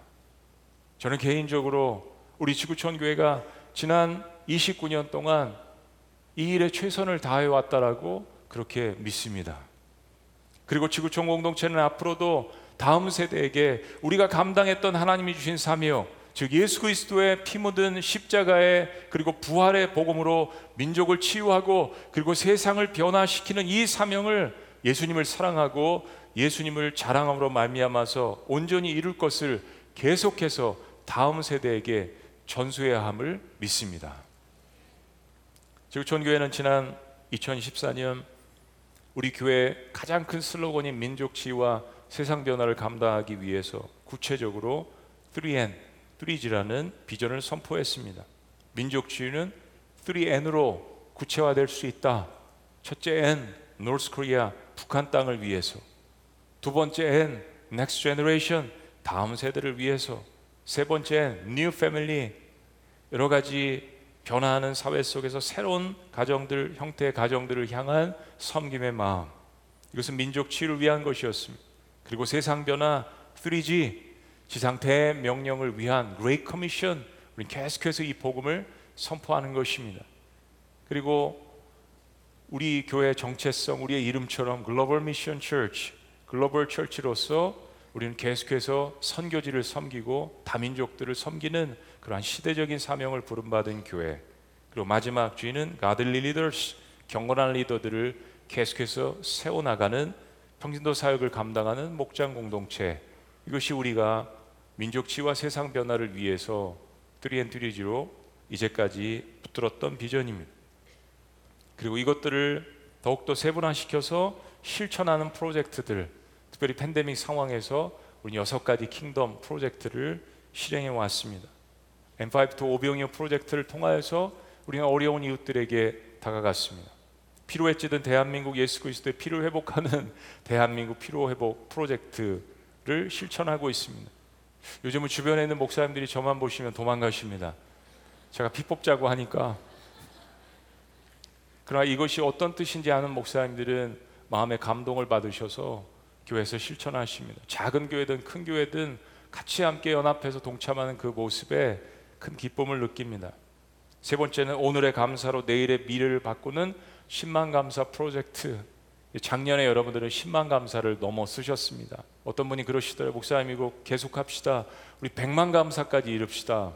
저는 0.99 1.19
개인적으로 1.19 2.17
우리 2.39 2.55
지구촌 2.55 2.99
교회가 2.99 3.43
지난 3.75 4.25
29년 4.49 5.11
동안 5.11 5.57
이 6.37 6.49
일에 6.49 6.71
최선을 6.71 7.21
다해 7.21 7.47
왔다라고 7.47 8.27
그렇게 8.49 8.95
믿습니다. 8.99 9.72
그리고 10.67 10.89
지구촌 10.89 11.27
공동체는 11.27 11.79
앞으로도 11.79 12.53
다음 12.77 13.11
세대에게 13.11 13.83
우리가 14.03 14.29
감당했던 14.29 14.97
하나님이 14.97 15.35
주신 15.35 15.57
사명, 15.57 16.07
즉 16.35 16.53
예수 16.53 16.81
그리스도의 16.81 17.45
피 17.45 17.59
묻은 17.59 18.01
십자가의 18.01 18.89
그리고 19.11 19.33
부활의 19.33 19.93
복음으로 19.93 20.53
민족을 20.77 21.21
치유하고 21.21 21.95
그리고 22.11 22.35
세상을 22.35 22.85
변화시키는 22.93 23.67
이 23.67 23.87
사명을 23.87 24.55
예수님을 24.85 25.25
사랑하고 25.25 26.07
예수님을 26.37 26.95
자랑함으로 26.95 27.51
말미암아서 27.51 28.45
온전히 28.49 28.91
이룰 28.91 29.19
것을 29.19 29.63
계속해서 29.95 30.77
다음 31.05 31.43
세대에게 31.43 32.13
전수해야 32.47 33.05
함을 33.05 33.41
믿습니다. 33.59 34.15
지구촌 35.91 36.25
교회는 36.25 36.51
지난 36.51 36.97
2014년 37.33 38.25
우리 39.15 39.31
교회 39.31 39.77
가장 39.93 40.25
큰 40.25 40.41
슬로건인 40.41 40.99
민족 40.99 41.35
치유와 41.35 41.85
세상 42.09 42.45
변화를 42.45 42.75
감당하기 42.77 43.43
위해서 43.43 43.87
구체적으로 44.05 44.91
3N, 45.35 45.75
3G라는 46.19 46.93
비전을 47.07 47.43
선포했습니다. 47.43 48.25
민족 48.73 49.11
치유는 49.11 49.53
3N으로 50.05 51.15
구체화될 51.15 51.69
수 51.69 51.87
있다. 51.87 52.29
첫째 52.83 53.29
N, 53.29 53.55
노스 53.77 54.11
코리아, 54.11 54.53
북한 54.77 55.11
땅을 55.11 55.43
위해서. 55.43 55.79
두 56.63 56.73
번째 56.73 57.07
N, 57.07 57.45
next 57.71 58.03
generation, 58.03 58.73
다음 59.03 59.37
세대를 59.37 59.79
위해서. 59.79 60.25
세 60.65 60.85
번째 60.85 61.19
N, 61.19 61.53
new 61.53 61.69
family, 61.69 62.33
여러 63.13 63.29
가지 63.29 63.91
변화하는 64.25 64.75
사회 64.75 65.03
속에서 65.03 65.41
새로운 65.41 65.95
가정들, 66.13 66.75
형태의 66.77 67.13
가정들을 67.13 67.71
향한 67.73 68.15
섬김의 68.39 68.93
마음. 68.93 69.27
이것은 69.93 70.17
민족 70.17 70.51
치유를 70.51 70.81
위한 70.81 71.03
것이었습니다. 71.03 71.63
그리고 72.05 72.25
세상 72.25 72.65
변화 72.65 73.05
3G, 73.35 74.01
지상 74.49 74.79
대명령을 74.79 75.79
위한 75.79 76.17
Great 76.19 76.45
Commission, 76.47 77.05
우리 77.37 77.47
계속해서 77.47 78.03
이 78.03 78.15
복음을 78.15 78.67
선포하는 78.95 79.53
것입니다. 79.53 80.05
그리고 80.89 81.53
우리 82.49 82.85
교회 82.87 83.15
정체성, 83.15 83.83
우리의 83.83 84.05
이름처럼 84.05 84.65
Global 84.65 85.01
Mission 85.01 85.41
Church, 85.41 85.95
Global 86.27 86.69
Church로서 86.69 87.57
우리는 87.95 88.17
계속해서 88.17 88.99
선교지를 89.01 89.63
섬기고 89.63 90.43
다민족들을 90.45 91.15
섬기는 91.15 91.77
그러한 92.03 92.21
시대적인 92.23 92.79
사명을 92.79 93.23
부름받은 93.23 93.85
교회. 93.85 94.21
그리고 94.71 94.85
마지막 94.85 95.37
G는 95.37 95.79
Godly 95.81 96.21
Leaders, 96.21 96.77
경건한 97.09 97.53
리더들을 97.55 98.21
계속해서 98.49 99.23
세워나가는 99.23 100.13
평신도 100.61 100.95
사역을 100.95 101.31
감당하는 101.31 101.97
목장 101.97 102.35
공동체. 102.35 103.01
이것이 103.47 103.73
우리가 103.73 104.31
민족 104.77 105.06
치유와 105.06 105.35
세상 105.35 105.73
변화를 105.73 106.17
위해서 106.17 106.77
트리엔트리지로 107.21 108.13
이제까지 108.51 109.39
붙들었던 109.43 109.97
비전입니다. 109.97 110.51
그리고 111.77 111.99
이것들을 111.99 112.81
더욱더 113.03 113.35
세분화시켜서 113.35 114.39
실천하는 114.63 115.33
프로젝트들, 115.33 116.11
특별히 116.51 116.75
팬데믹 116.75 117.17
상황에서 117.17 117.99
우리 118.23 118.37
여섯 118.37 118.65
가지 118.65 118.89
Kingdom 118.89 119.41
프로젝트를 119.41 120.25
실행해 120.53 120.89
왔습니다. 120.89 121.49
M5 122.31 122.57
to 122.57 122.75
오병이어 122.75 123.09
프로젝트를 123.09 123.67
통하여서 123.67 124.33
우리는 124.67 124.87
어려운 124.87 125.25
이웃들에게 125.25 126.19
다가갔습니다. 126.21 126.91
피로해지던 127.47 128.03
대한민국 128.03 128.57
예수 128.57 128.81
그리스도의 128.81 129.15
피를 129.15 129.45
회복하는 129.45 130.13
대한민국 130.45 130.99
피로 130.99 131.31
회복 131.31 131.69
프로젝트를 131.69 133.11
실천하고 133.11 133.69
있습니다. 133.71 134.11
요즘은 134.85 135.09
주변에 135.09 135.43
있는 135.43 135.59
목사님들이 135.59 136.07
저만 136.07 136.39
보시면 136.39 136.73
도망가십니다. 136.73 137.55
제가 138.31 138.51
피 138.51 138.63
뽑자고 138.63 139.09
하니까 139.09 139.59
그러나 141.65 141.85
이것이 141.85 142.21
어떤 142.21 142.55
뜻인지 142.55 142.93
아는 142.93 143.11
목사님들은 143.11 143.99
마음에 144.29 144.57
감동을 144.57 145.07
받으셔서 145.07 145.85
교회에서 146.27 146.59
실천하십니다. 146.59 147.41
작은 147.49 147.89
교회든 147.89 148.25
큰 148.25 148.45
교회든 148.45 148.99
같이 149.31 149.63
함께 149.63 149.93
연합해서 149.93 150.41
동참하는 150.41 150.97
그 150.97 151.09
모습에 151.09 151.81
큰 152.23 152.37
기쁨을 152.37 152.79
느낍니다. 152.81 153.33
세 154.01 154.17
번째는 154.17 154.55
오늘의 154.55 154.93
감사로 154.93 155.43
내일의 155.45 155.87
미래를 155.87 156.21
바꾸는 156.21 156.73
10만 157.09 157.51
감사 157.51 157.85
프로젝트. 157.85 158.61
작년에 159.21 159.67
여러분들은 159.67 160.09
10만 160.09 160.49
감사를 160.49 160.99
넘어 161.01 161.27
쓰셨습니다. 161.27 162.05
어떤 162.25 162.49
분이 162.49 162.65
그러시더라고요. 162.65 163.13
목사님 163.15 163.51
이거 163.51 163.73
계속합시다. 163.83 164.67
우리 165.01 165.11
100만 165.11 165.53
감사까지 165.53 166.13
이룹시다. 166.13 166.73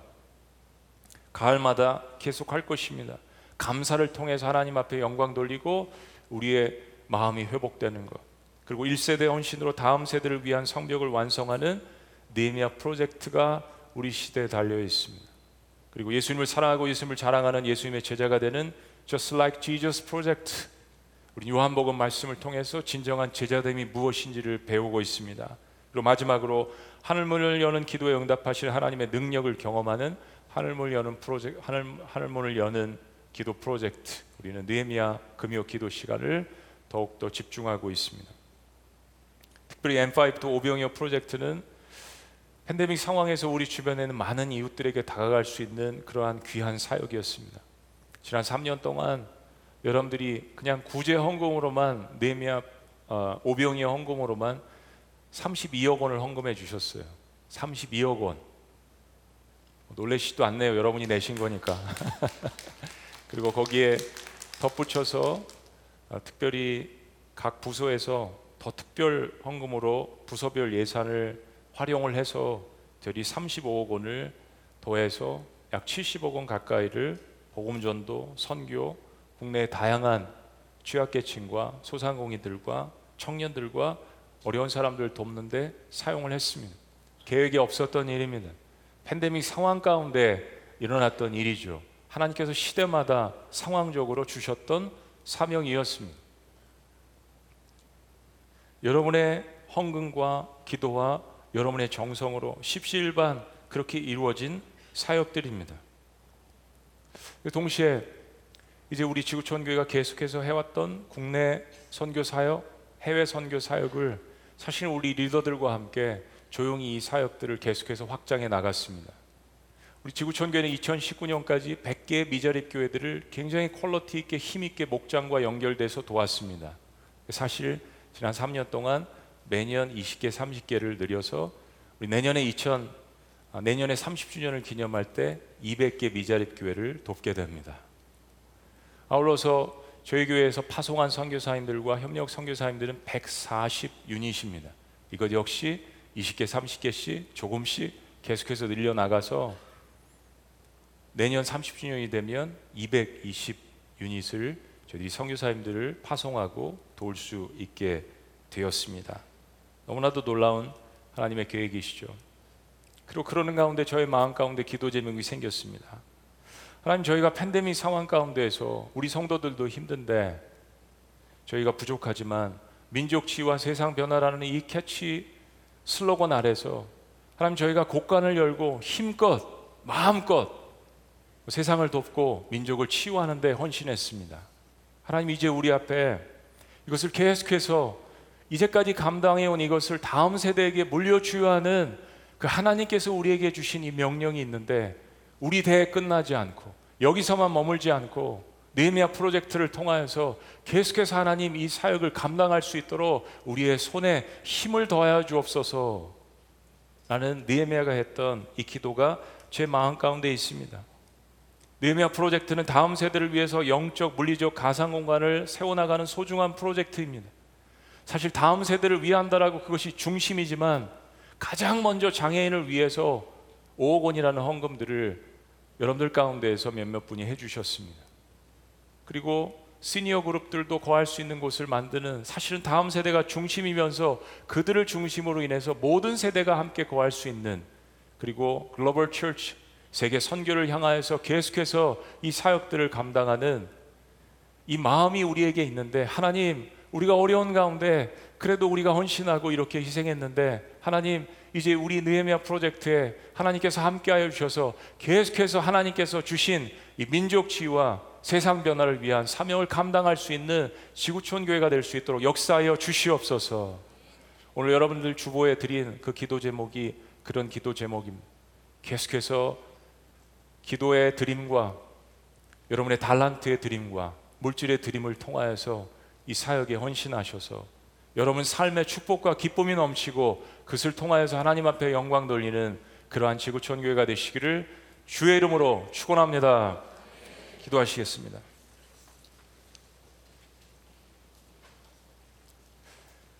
가을마다 1.33 2.03
계속할 2.19 2.67
것입니다. 2.67 3.17
감사를 3.57 4.05
통해서 4.13 4.49
하나님 4.49 4.77
앞에 4.77 5.01
영광 5.01 5.33
돌리고 5.33 5.93
우리의 6.29 6.83
마음이 7.07 7.45
회복되는 7.45 8.07
것. 8.07 8.21
그리고 8.65 8.85
1세대 8.85 9.29
헌신으로 9.29 9.77
다음 9.77 10.05
세대를 10.07 10.45
위한 10.45 10.67
성벽을 10.67 11.09
완성하는 11.09 11.81
네미아 12.35 12.71
프로젝트가 12.71 13.63
우리 13.95 14.11
시대에 14.11 14.49
달려 14.49 14.79
있습니다. 14.81 15.36
그리고 15.97 16.13
예수님을 16.13 16.45
사랑하고 16.45 16.91
예수님을 16.91 17.17
자랑하는 17.17 17.65
예수님의 17.65 18.03
제자가 18.03 18.39
되는 18.39 18.75
Just 19.07 19.35
Like 19.35 19.63
Jesus 19.63 20.05
Project 20.05 20.69
우리 21.37 21.49
요한복음 21.49 21.97
말씀을 21.97 22.35
통해서 22.35 22.85
진정한 22.85 23.33
제자됨이 23.33 23.87
무엇인지를 23.87 24.67
배우고 24.67 25.01
있습니다. 25.01 25.57
그리고 25.91 26.03
마지막으로 26.03 26.75
하늘문을 27.01 27.63
여는 27.63 27.87
기도에 27.87 28.13
응답하실 28.13 28.75
하나님의 28.75 29.09
능력을 29.11 29.57
경험하는 29.57 30.19
하늘문을 30.51 30.93
여는 30.93 31.19
프로젝트 31.19 31.59
하늘 31.63 31.87
하늘문을 32.09 32.59
여는 32.59 32.99
기도 33.33 33.55
프로젝트 33.55 34.23
우리는 34.41 34.67
느헤미야 34.67 35.19
금요 35.39 35.65
기도 35.65 35.89
시간을 35.89 36.47
더욱 36.91 37.19
더 37.19 37.31
집중하고 37.31 37.91
있습니다. 37.91 38.31
특별히 39.69 39.97
M5 39.97 40.41
또 40.41 40.55
오병이어 40.57 40.93
프로젝트는 40.93 41.63
팬데믹 42.67 42.99
상황에서 42.99 43.49
우리 43.49 43.65
주변에는 43.65 44.13
많은 44.17 44.51
이웃들에게 44.51 45.03
다가갈 45.03 45.45
수 45.45 45.63
있는 45.63 46.05
그러한 46.05 46.43
귀한 46.43 46.79
사역이었습니다. 46.79 47.61
지난 48.23 48.43
3년 48.43 48.83
동안 48.83 49.29
여러분들이 49.85 50.53
그냥 50.57 50.83
구제 50.85 51.15
헌금으로만 51.15 52.17
네미아 52.19 52.63
어, 53.07 53.41
오병이어 53.45 53.89
헌금으로만 53.89 54.61
32억 55.31 56.01
원을 56.01 56.21
헌금해 56.21 56.57
주셨어요. 56.57 57.05
32억 57.51 58.21
원. 58.21 58.37
놀래시도 59.95 60.45
않네요. 60.45 60.77
여러분이 60.77 61.07
내신 61.07 61.37
거니까. 61.37 61.79
그리고 63.31 63.53
거기에 63.53 63.97
덧붙여서 64.61 65.47
어, 66.09 66.19
특별히 66.25 66.99
각 67.37 67.61
부서에서 67.61 68.37
더 68.59 68.73
특별 68.73 69.39
헌금으로 69.45 70.25
부서별 70.27 70.75
예산을 70.75 71.46
활용을 71.77 72.15
해서 72.15 72.65
저리 73.01 73.23
35억 73.23 73.89
원을 73.89 74.33
더해서 74.81 75.43
약 75.73 75.85
70억 75.85 76.33
원 76.35 76.47
가까이를 76.47 77.21
복음 77.55 77.81
전도, 77.81 78.35
선교, 78.37 78.97
국내의 79.39 79.71
다양한 79.71 80.33
취약계층과 80.85 81.81
소상공인들과 81.83 82.93
청년들과 83.19 83.99
어려운 84.45 84.69
사람들 84.69 85.15
돕는데 85.15 85.75
사용을 85.91 86.33
했습니다. 86.33 86.75
계획이 87.25 87.59
없었던 87.59 88.09
일입니다. 88.09 88.51
팬데믹 89.05 89.45
상황 89.45 89.81
가운데 89.81 90.45
일어났던 90.79 91.35
일이죠. 91.35 91.83
하나님께서 92.09 92.53
시대마다 92.53 93.35
상황적으로 93.51 94.25
주셨던 94.25 94.93
사명이었습니다. 95.25 96.17
여러분의 98.83 99.45
헌금과 99.75 100.49
기도와 100.65 101.36
여러분의 101.57 101.89
정성으로 101.89 102.59
십시일반 102.61 103.43
그렇게 103.71 103.99
이루어진 103.99 104.61
사역들입니다. 104.93 105.75
동시에 107.51 108.07
이제 108.91 109.03
우리 109.03 109.25
지구촌 109.25 109.65
교회가 109.65 109.87
계속해서 109.87 110.43
해왔던 110.43 111.07
국내 111.09 111.65
선교 111.91 112.23
사역, 112.23 112.63
해외 113.03 113.25
선교 113.25 113.59
사역을 113.59 114.21
사실 114.59 114.87
우리 114.87 115.15
리더들과 115.15 115.73
함께 115.73 116.23
조용히 116.51 116.97
이 116.97 117.01
사역들을 117.01 117.57
계속해서 117.57 118.05
확장해 118.05 118.49
나갔습니다. 118.49 119.13
우리 120.05 120.13
지구촌 120.13 120.51
교회는 120.51 120.71
2019년까지 120.75 121.83
100개의 121.83 122.29
미자립 122.29 122.69
교회들을 122.71 123.29
굉장히 123.31 123.73
퀄러티 123.73 124.19
있게 124.19 124.37
힘 124.37 124.63
있게 124.63 124.85
목장과 124.85 125.43
연결돼서 125.43 126.03
도왔습니다. 126.03 126.77
사실 127.31 127.81
지난 128.13 128.33
3년 128.33 128.71
동안 128.71 129.07
매년 129.49 129.95
20개, 129.95 130.31
30개를 130.31 130.99
늘려서 130.99 131.53
우리 132.01 132.09
내년에 132.09 132.43
2000 132.43 133.07
아, 133.53 133.61
내년에 133.63 133.95
30주년을 133.95 134.63
기념할 134.63 135.15
때 135.15 135.41
200개 135.65 136.13
미자립 136.13 136.59
교회를 136.59 137.05
돕게 137.05 137.33
됩니다. 137.33 137.79
아울러서 139.09 139.85
저희 140.05 140.27
교회에서 140.27 140.63
파송한 140.63 141.11
선교사님들과 141.11 142.01
협력 142.01 142.29
선교사님들은 142.29 143.03
140 143.05 143.91
유닛입니다. 144.09 144.71
이것 145.11 145.33
역시 145.33 145.87
20개, 146.17 146.45
30개씩 146.45 147.35
조금씩 147.35 147.95
계속해서 148.23 148.67
늘려 148.67 148.93
나가서 148.93 149.57
내년 151.13 151.43
30주년이 151.43 152.11
되면 152.11 152.55
220 152.75 153.57
유닛을 154.03 154.61
저희 154.87 155.09
선교사님들을 155.09 156.01
파송하고 156.03 156.79
도울 156.95 157.17
수 157.17 157.51
있게 157.57 158.05
되었습니다. 158.51 159.19
너무나도 159.87 160.25
놀라운 160.25 160.73
하나님의 161.15 161.49
계획이시죠. 161.49 162.07
그리고 163.07 163.23
그러는 163.23 163.55
가운데 163.55 163.85
저의 163.85 164.07
마음 164.07 164.35
가운데 164.35 164.63
기도 164.63 164.91
제목이 164.91 165.23
생겼습니다. 165.23 165.87
하나님 166.83 167.05
저희가 167.05 167.33
팬데믹 167.33 167.75
상황 167.75 168.07
가운데에서 168.07 168.91
우리 168.95 169.09
성도들도 169.09 169.69
힘든데 169.69 170.41
저희가 171.47 171.73
부족하지만 171.73 172.59
민족 172.91 173.27
치유와 173.27 173.59
세상 173.59 173.95
변화라는 173.95 174.43
이 174.43 174.67
캐치 174.67 175.33
슬로건 175.85 176.33
아래서 176.33 176.87
하나님 177.37 177.57
저희가 177.57 177.85
곳간을 177.85 178.37
열고 178.37 178.81
힘껏 178.83 179.43
마음껏 179.85 180.51
세상을 181.49 181.89
돕고 181.89 182.49
민족을 182.51 182.89
치유하는데 182.89 183.53
헌신했습니다. 183.53 184.39
하나님 185.05 185.31
이제 185.31 185.47
우리 185.47 185.71
앞에 185.71 186.19
이것을 186.89 187.11
계속해서 187.11 188.06
이제까지 188.51 188.93
감당해온 188.93 189.61
이것을 189.61 189.99
다음 189.99 190.37
세대에게 190.37 190.85
물려주하는 190.85 191.99
그 192.39 192.47
하나님께서 192.47 193.13
우리에게 193.13 193.53
주신 193.53 193.83
이 193.85 193.91
명령이 193.91 194.41
있는데 194.41 194.97
우리 195.41 195.63
대에 195.63 195.87
끝나지 195.87 196.35
않고 196.35 196.75
여기서만 197.01 197.53
머물지 197.53 197.91
않고 197.91 198.57
네미아 198.73 199.09
프로젝트를 199.13 199.71
통하여서 199.71 200.39
계속해서 200.65 201.17
하나님 201.17 201.57
이 201.57 201.67
사역을 201.67 202.13
감당할 202.13 202.61
수 202.61 202.77
있도록 202.77 203.27
우리의 203.47 203.79
손에 203.79 204.27
힘을 204.45 204.87
더하여 204.87 205.25
주옵소서. 205.25 206.15
라는 207.09 207.45
느헤미야가 207.47 207.93
했던 207.93 208.47
이 208.57 208.65
기도가 208.65 209.21
제 209.49 209.65
마음 209.65 209.97
가운데 209.97 210.31
있습니다. 210.31 210.79
느헤미야 211.81 212.09
프로젝트는 212.09 212.67
다음 212.67 212.97
세대를 212.97 213.33
위해서 213.33 213.67
영적, 213.67 214.17
물리적 214.17 214.55
가상 214.55 214.93
공간을 214.93 215.47
세워 215.47 215.75
나가는 215.75 216.05
소중한 216.05 216.55
프로젝트입니다. 216.55 217.31
사실 218.07 218.31
다음 218.31 218.63
세대를 218.63 219.03
위한다라고 219.03 219.61
그것이 219.63 219.97
중심이지만 219.97 220.89
가장 221.41 221.83
먼저 221.83 222.11
장애인을 222.11 222.69
위해서 222.69 223.27
5억 223.79 224.03
원이라는 224.03 224.41
헌금들을 224.41 225.25
여러분들 225.81 226.13
가운데에서 226.13 226.71
몇몇 226.71 227.05
분이 227.07 227.27
해주셨습니다. 227.27 227.99
그리고 229.05 229.67
시니어 229.81 230.23
그룹들도 230.23 230.79
거할 230.79 231.05
수 231.05 231.21
있는 231.21 231.41
곳을 231.41 231.67
만드는 231.67 232.25
사실은 232.25 232.63
다음 232.63 232.91
세대가 232.91 233.27
중심이면서 233.27 234.21
그들을 234.47 234.87
중심으로 234.87 235.43
인해서 235.43 235.75
모든 235.75 236.17
세대가 236.17 236.59
함께 236.59 236.87
거할 236.87 237.11
수 237.11 237.29
있는 237.29 237.63
그리고 238.19 238.71
글로벌 238.75 239.11
처치 239.11 239.57
세계 239.91 240.21
선교를 240.21 240.69
향하여서 240.69 241.23
계속해서 241.23 242.01
이 242.23 242.31
사역들을 242.31 242.89
감당하는 242.91 243.69
이 244.69 244.79
마음이 244.79 245.25
우리에게 245.25 245.65
있는데 245.65 246.05
하나님 246.05 246.71
우리가 246.97 247.15
어려운 247.15 247.53
가운데 247.53 248.15
그래도 248.39 248.69
우리가 248.69 248.95
헌신하고 248.95 249.51
이렇게 249.53 249.81
희생했는데 249.81 250.79
하나님 250.81 251.27
이제 251.53 251.75
우리 251.75 252.03
느헤미야 252.03 252.43
프로젝트에 252.43 253.17
하나님께서 253.35 253.81
함께하여 253.83 254.31
주셔서 254.31 254.75
계속해서 254.99 255.61
하나님께서 255.61 256.23
주신 256.23 256.71
이 256.97 257.07
민족 257.07 257.49
치유와 257.49 258.03
세상 258.23 258.63
변화를 258.63 259.03
위한 259.03 259.27
사명을 259.27 259.67
감당할 259.67 260.17
수 260.17 260.33
있는 260.33 260.73
지구촌 260.95 261.47
교회가 261.47 261.69
될 261.69 261.83
수 261.83 261.97
있도록 261.97 262.23
역사하여 262.23 262.77
주시옵소서. 262.77 263.79
오늘 264.55 264.73
여러분들 264.73 265.15
주보에 265.17 265.57
드린 265.57 265.99
그 266.01 266.13
기도 266.13 266.41
제목이 266.41 266.95
그런 267.23 267.49
기도 267.49 267.75
제목입니다. 267.75 268.27
계속해서 268.83 269.59
기도의 270.63 271.15
드림과 271.17 271.77
여러분의 272.71 272.99
달란트의 272.99 273.61
드림과 273.61 274.15
물질의 274.41 274.81
드림을 274.81 275.15
통하여서 275.17 275.96
이 276.27 276.35
사역에 276.35 276.75
헌신하셔서 276.75 277.65
여러분 278.17 278.45
삶의 278.45 278.87
축복과 278.87 279.37
기쁨이 279.37 279.75
넘치고 279.75 280.45
그것을 280.65 280.93
통하여서 280.93 281.39
하나님 281.39 281.67
앞에 281.67 281.93
영광 281.93 282.27
돌리는 282.27 282.79
그러한 283.09 283.39
지구촌 283.39 283.83
교회가 283.83 284.07
되시기를 284.07 284.69
주의 285.07 285.37
이름으로 285.37 285.89
축원합니다. 285.93 286.83
기도하시겠습니다. 287.63 288.39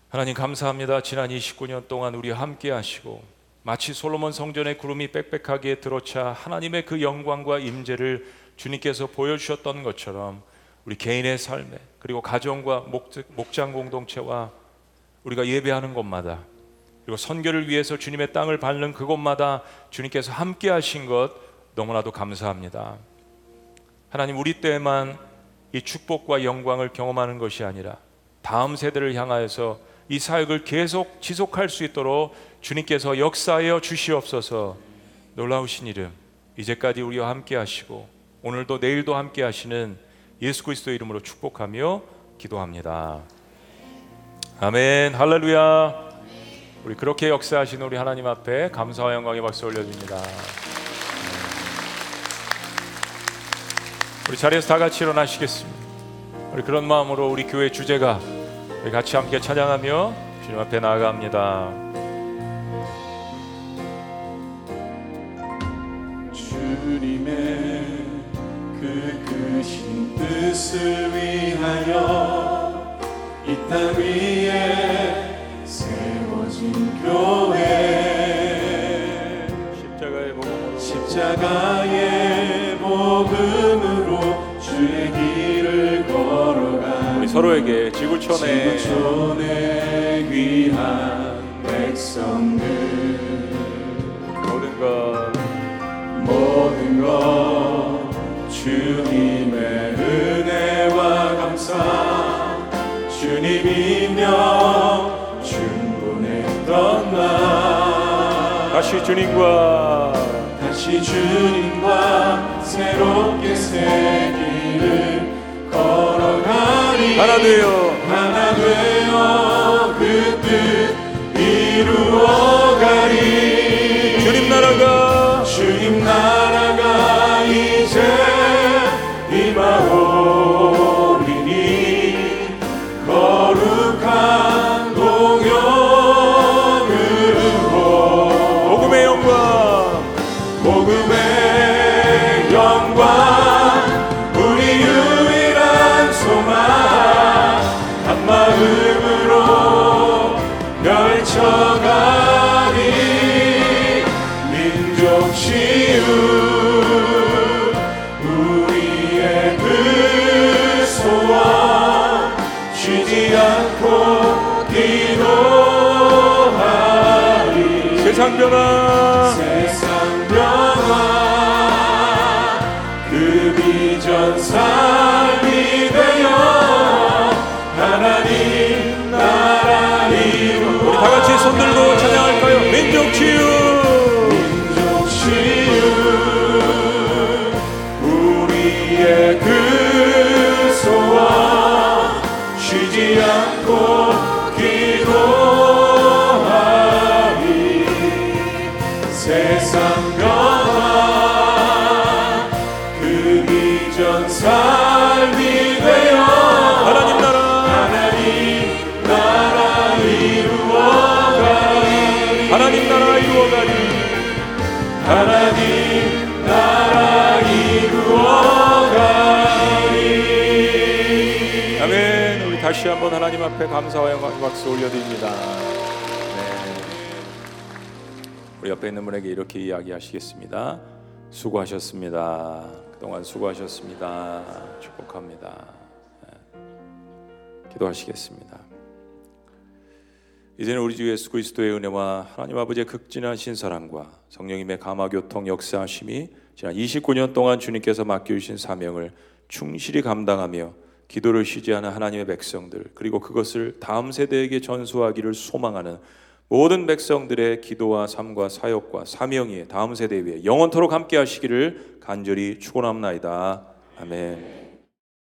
하나님 0.09 0.33
감사합니다. 0.33 1.01
지난 1.01 1.29
29년 1.29 1.87
동안 1.87 2.15
우리 2.15 2.31
함께 2.31 2.71
하시고 2.71 3.23
마치 3.63 3.93
솔로몬 3.93 4.31
성전의 4.31 4.77
구름이 4.77 5.11
빽빽하게 5.11 5.81
들어차 5.81 6.31
하나님의 6.31 6.85
그 6.85 7.01
영광과 7.01 7.59
임재를 7.59 8.25
주님께서 8.55 9.07
보여 9.07 9.37
주셨던 9.37 9.83
것처럼 9.83 10.41
우리 10.87 10.95
개인의 10.95 11.37
삶에 11.37 11.77
그리고 11.99 12.21
가정과 12.21 12.85
목장 13.35 13.73
공동체와 13.73 14.51
우리가 15.25 15.45
예배하는 15.45 15.93
곳마다 15.93 16.45
그리고 17.03 17.17
선교를 17.17 17.67
위해서 17.67 17.97
주님의 17.97 18.31
땅을 18.31 18.57
밟는 18.57 18.93
그곳마다 18.93 19.63
주님께서 19.89 20.31
함께 20.31 20.69
하신 20.69 21.05
것 21.05 21.33
너무나도 21.75 22.13
감사합니다. 22.13 22.95
하나님 24.09 24.37
우리 24.37 24.61
때에만 24.61 25.17
이 25.73 25.81
축복과 25.81 26.45
영광을 26.45 26.93
경험하는 26.93 27.37
것이 27.37 27.65
아니라 27.65 27.97
다음 28.41 28.77
세대를 28.77 29.13
향하여서 29.13 29.81
이 30.07 30.19
사역을 30.19 30.63
계속 30.63 31.21
지속할 31.21 31.67
수 31.67 31.83
있도록 31.83 32.33
주님께서 32.61 33.19
역사하여 33.19 33.81
주시옵소서 33.81 34.77
놀라우신 35.35 35.87
이름 35.87 36.13
이제까지 36.57 37.01
우리와 37.01 37.27
함께 37.27 37.57
하시고 37.57 38.07
오늘도 38.41 38.77
내일도 38.77 39.15
함께 39.15 39.43
하시는 39.43 40.06
예수 40.41 40.63
그리스도 40.63 40.91
이름으로 40.91 41.21
축복하며 41.21 42.01
기도합니다. 42.37 43.21
아멘 44.59 45.15
할렐루야 45.15 46.07
우리 46.83 46.95
그렇게 46.95 47.29
역사하신 47.29 47.81
우리 47.81 47.97
하나님 47.97 48.27
앞에 48.27 48.69
감사와 48.69 49.13
영광의 49.15 49.41
박수 49.41 49.65
올려드립니다. 49.65 50.21
우리 54.29 54.37
자리에서 54.37 54.67
다 54.67 54.77
같이 54.77 55.03
일어나시겠습니다. 55.03 55.77
우리 56.53 56.61
그런 56.61 56.87
마음으로 56.87 57.29
우리 57.29 57.45
교회 57.45 57.71
주제가 57.71 58.19
우리 58.83 58.91
같이 58.91 59.15
함께 59.15 59.39
찬양하며 59.39 60.13
주님 60.43 60.59
앞에 60.59 60.79
나아갑니다. 60.79 61.71
주님의 66.33 67.56
신 69.63 70.15
뜻을 70.15 71.11
위하여 71.13 72.97
이 73.45 73.55
땅 73.69 73.95
위에 73.97 75.61
세워진 75.65 76.71
교회. 77.01 77.65
십자가의 79.79 80.33
복음으로. 80.33 80.79
십자가의 80.79 82.77
복음으로 82.77 84.19
주의 84.59 85.11
길을 85.11 86.07
걸어가 86.07 86.85
우리 87.17 87.27
서로에게 87.27 87.91
지구촌에 87.91 88.77
지구촌에 88.77 90.27
귀한 90.29 91.41
백성들. 91.63 92.65
모든 94.43 94.79
것. 94.79 95.31
모든 96.25 97.01
것 97.01 98.11
주님 98.49 99.36
주님이며 103.37 104.23
충분했던 105.43 107.13
나 107.13 108.69
다시 108.73 109.03
주님과 109.03 110.13
다시 110.59 111.03
주님과 111.03 112.63
새롭게 112.63 113.55
새 113.55 114.33
길을 114.33 115.33
걸어가리. 115.71 117.19
하나 117.19 117.37
되어 117.37 117.91
하나 118.09 118.55
되어 118.55 119.06
쉬지 192.97 193.21
않고 193.21 194.36
하나님 223.27 223.43
앞에 223.43 223.67
감사와 223.67 224.09
영광의 224.13 224.39
박수 224.39 224.69
올려드립니다. 224.69 225.29
네. 225.29 226.41
우리 228.61 228.69
옆에 228.69 228.87
있는 228.87 229.03
분에게 229.03 229.27
이렇게 229.27 229.59
이야기하시겠습니다. 229.59 230.79
수고하셨습니다. 231.29 232.71
그동안 232.93 233.25
수고하셨습니다. 233.25 234.79
축복합니다. 234.79 235.67
네. 236.23 236.29
기도하시겠습니다. 237.73 238.59
이제는 240.57 240.81
우리 240.81 240.95
주 240.95 241.11
예수 241.11 241.29
그리스도의 241.29 241.73
은혜와 241.73 242.27
하나님 242.33 242.57
아버지의 242.57 242.85
극진하신 242.85 243.55
사랑과 243.55 244.09
성령님의 244.29 244.79
감화 244.79 245.09
교통 245.09 245.47
역사하심이 245.47 246.29
지난 246.55 246.73
29년 246.73 247.33
동안 247.33 247.59
주님께서 247.59 248.05
맡겨주신 248.05 248.55
사명을 248.55 249.11
충실히 249.49 250.01
감당하며 250.01 250.86
기도를 251.07 251.45
쉬지 251.45 251.73
않은 251.73 251.89
하나님의 251.89 252.25
백성들 252.25 252.91
그리고 252.93 253.19
그것을 253.19 253.77
다음 253.79 254.11
세대에게 254.11 254.61
전수하기를 254.61 255.33
소망하는 255.33 255.97
모든 256.49 256.85
백성들의 256.85 257.61
기도와 257.61 258.07
삶과 258.07 258.49
사역과 258.49 259.05
사명이 259.05 259.67
다음 259.67 259.95
세대 259.95 260.19
위에 260.19 260.43
영원토록 260.45 260.93
함께 260.93 261.17
하시기를 261.17 261.97
간절히 261.99 262.59
축원합나이다. 262.59 263.65
아멘. 263.99 264.66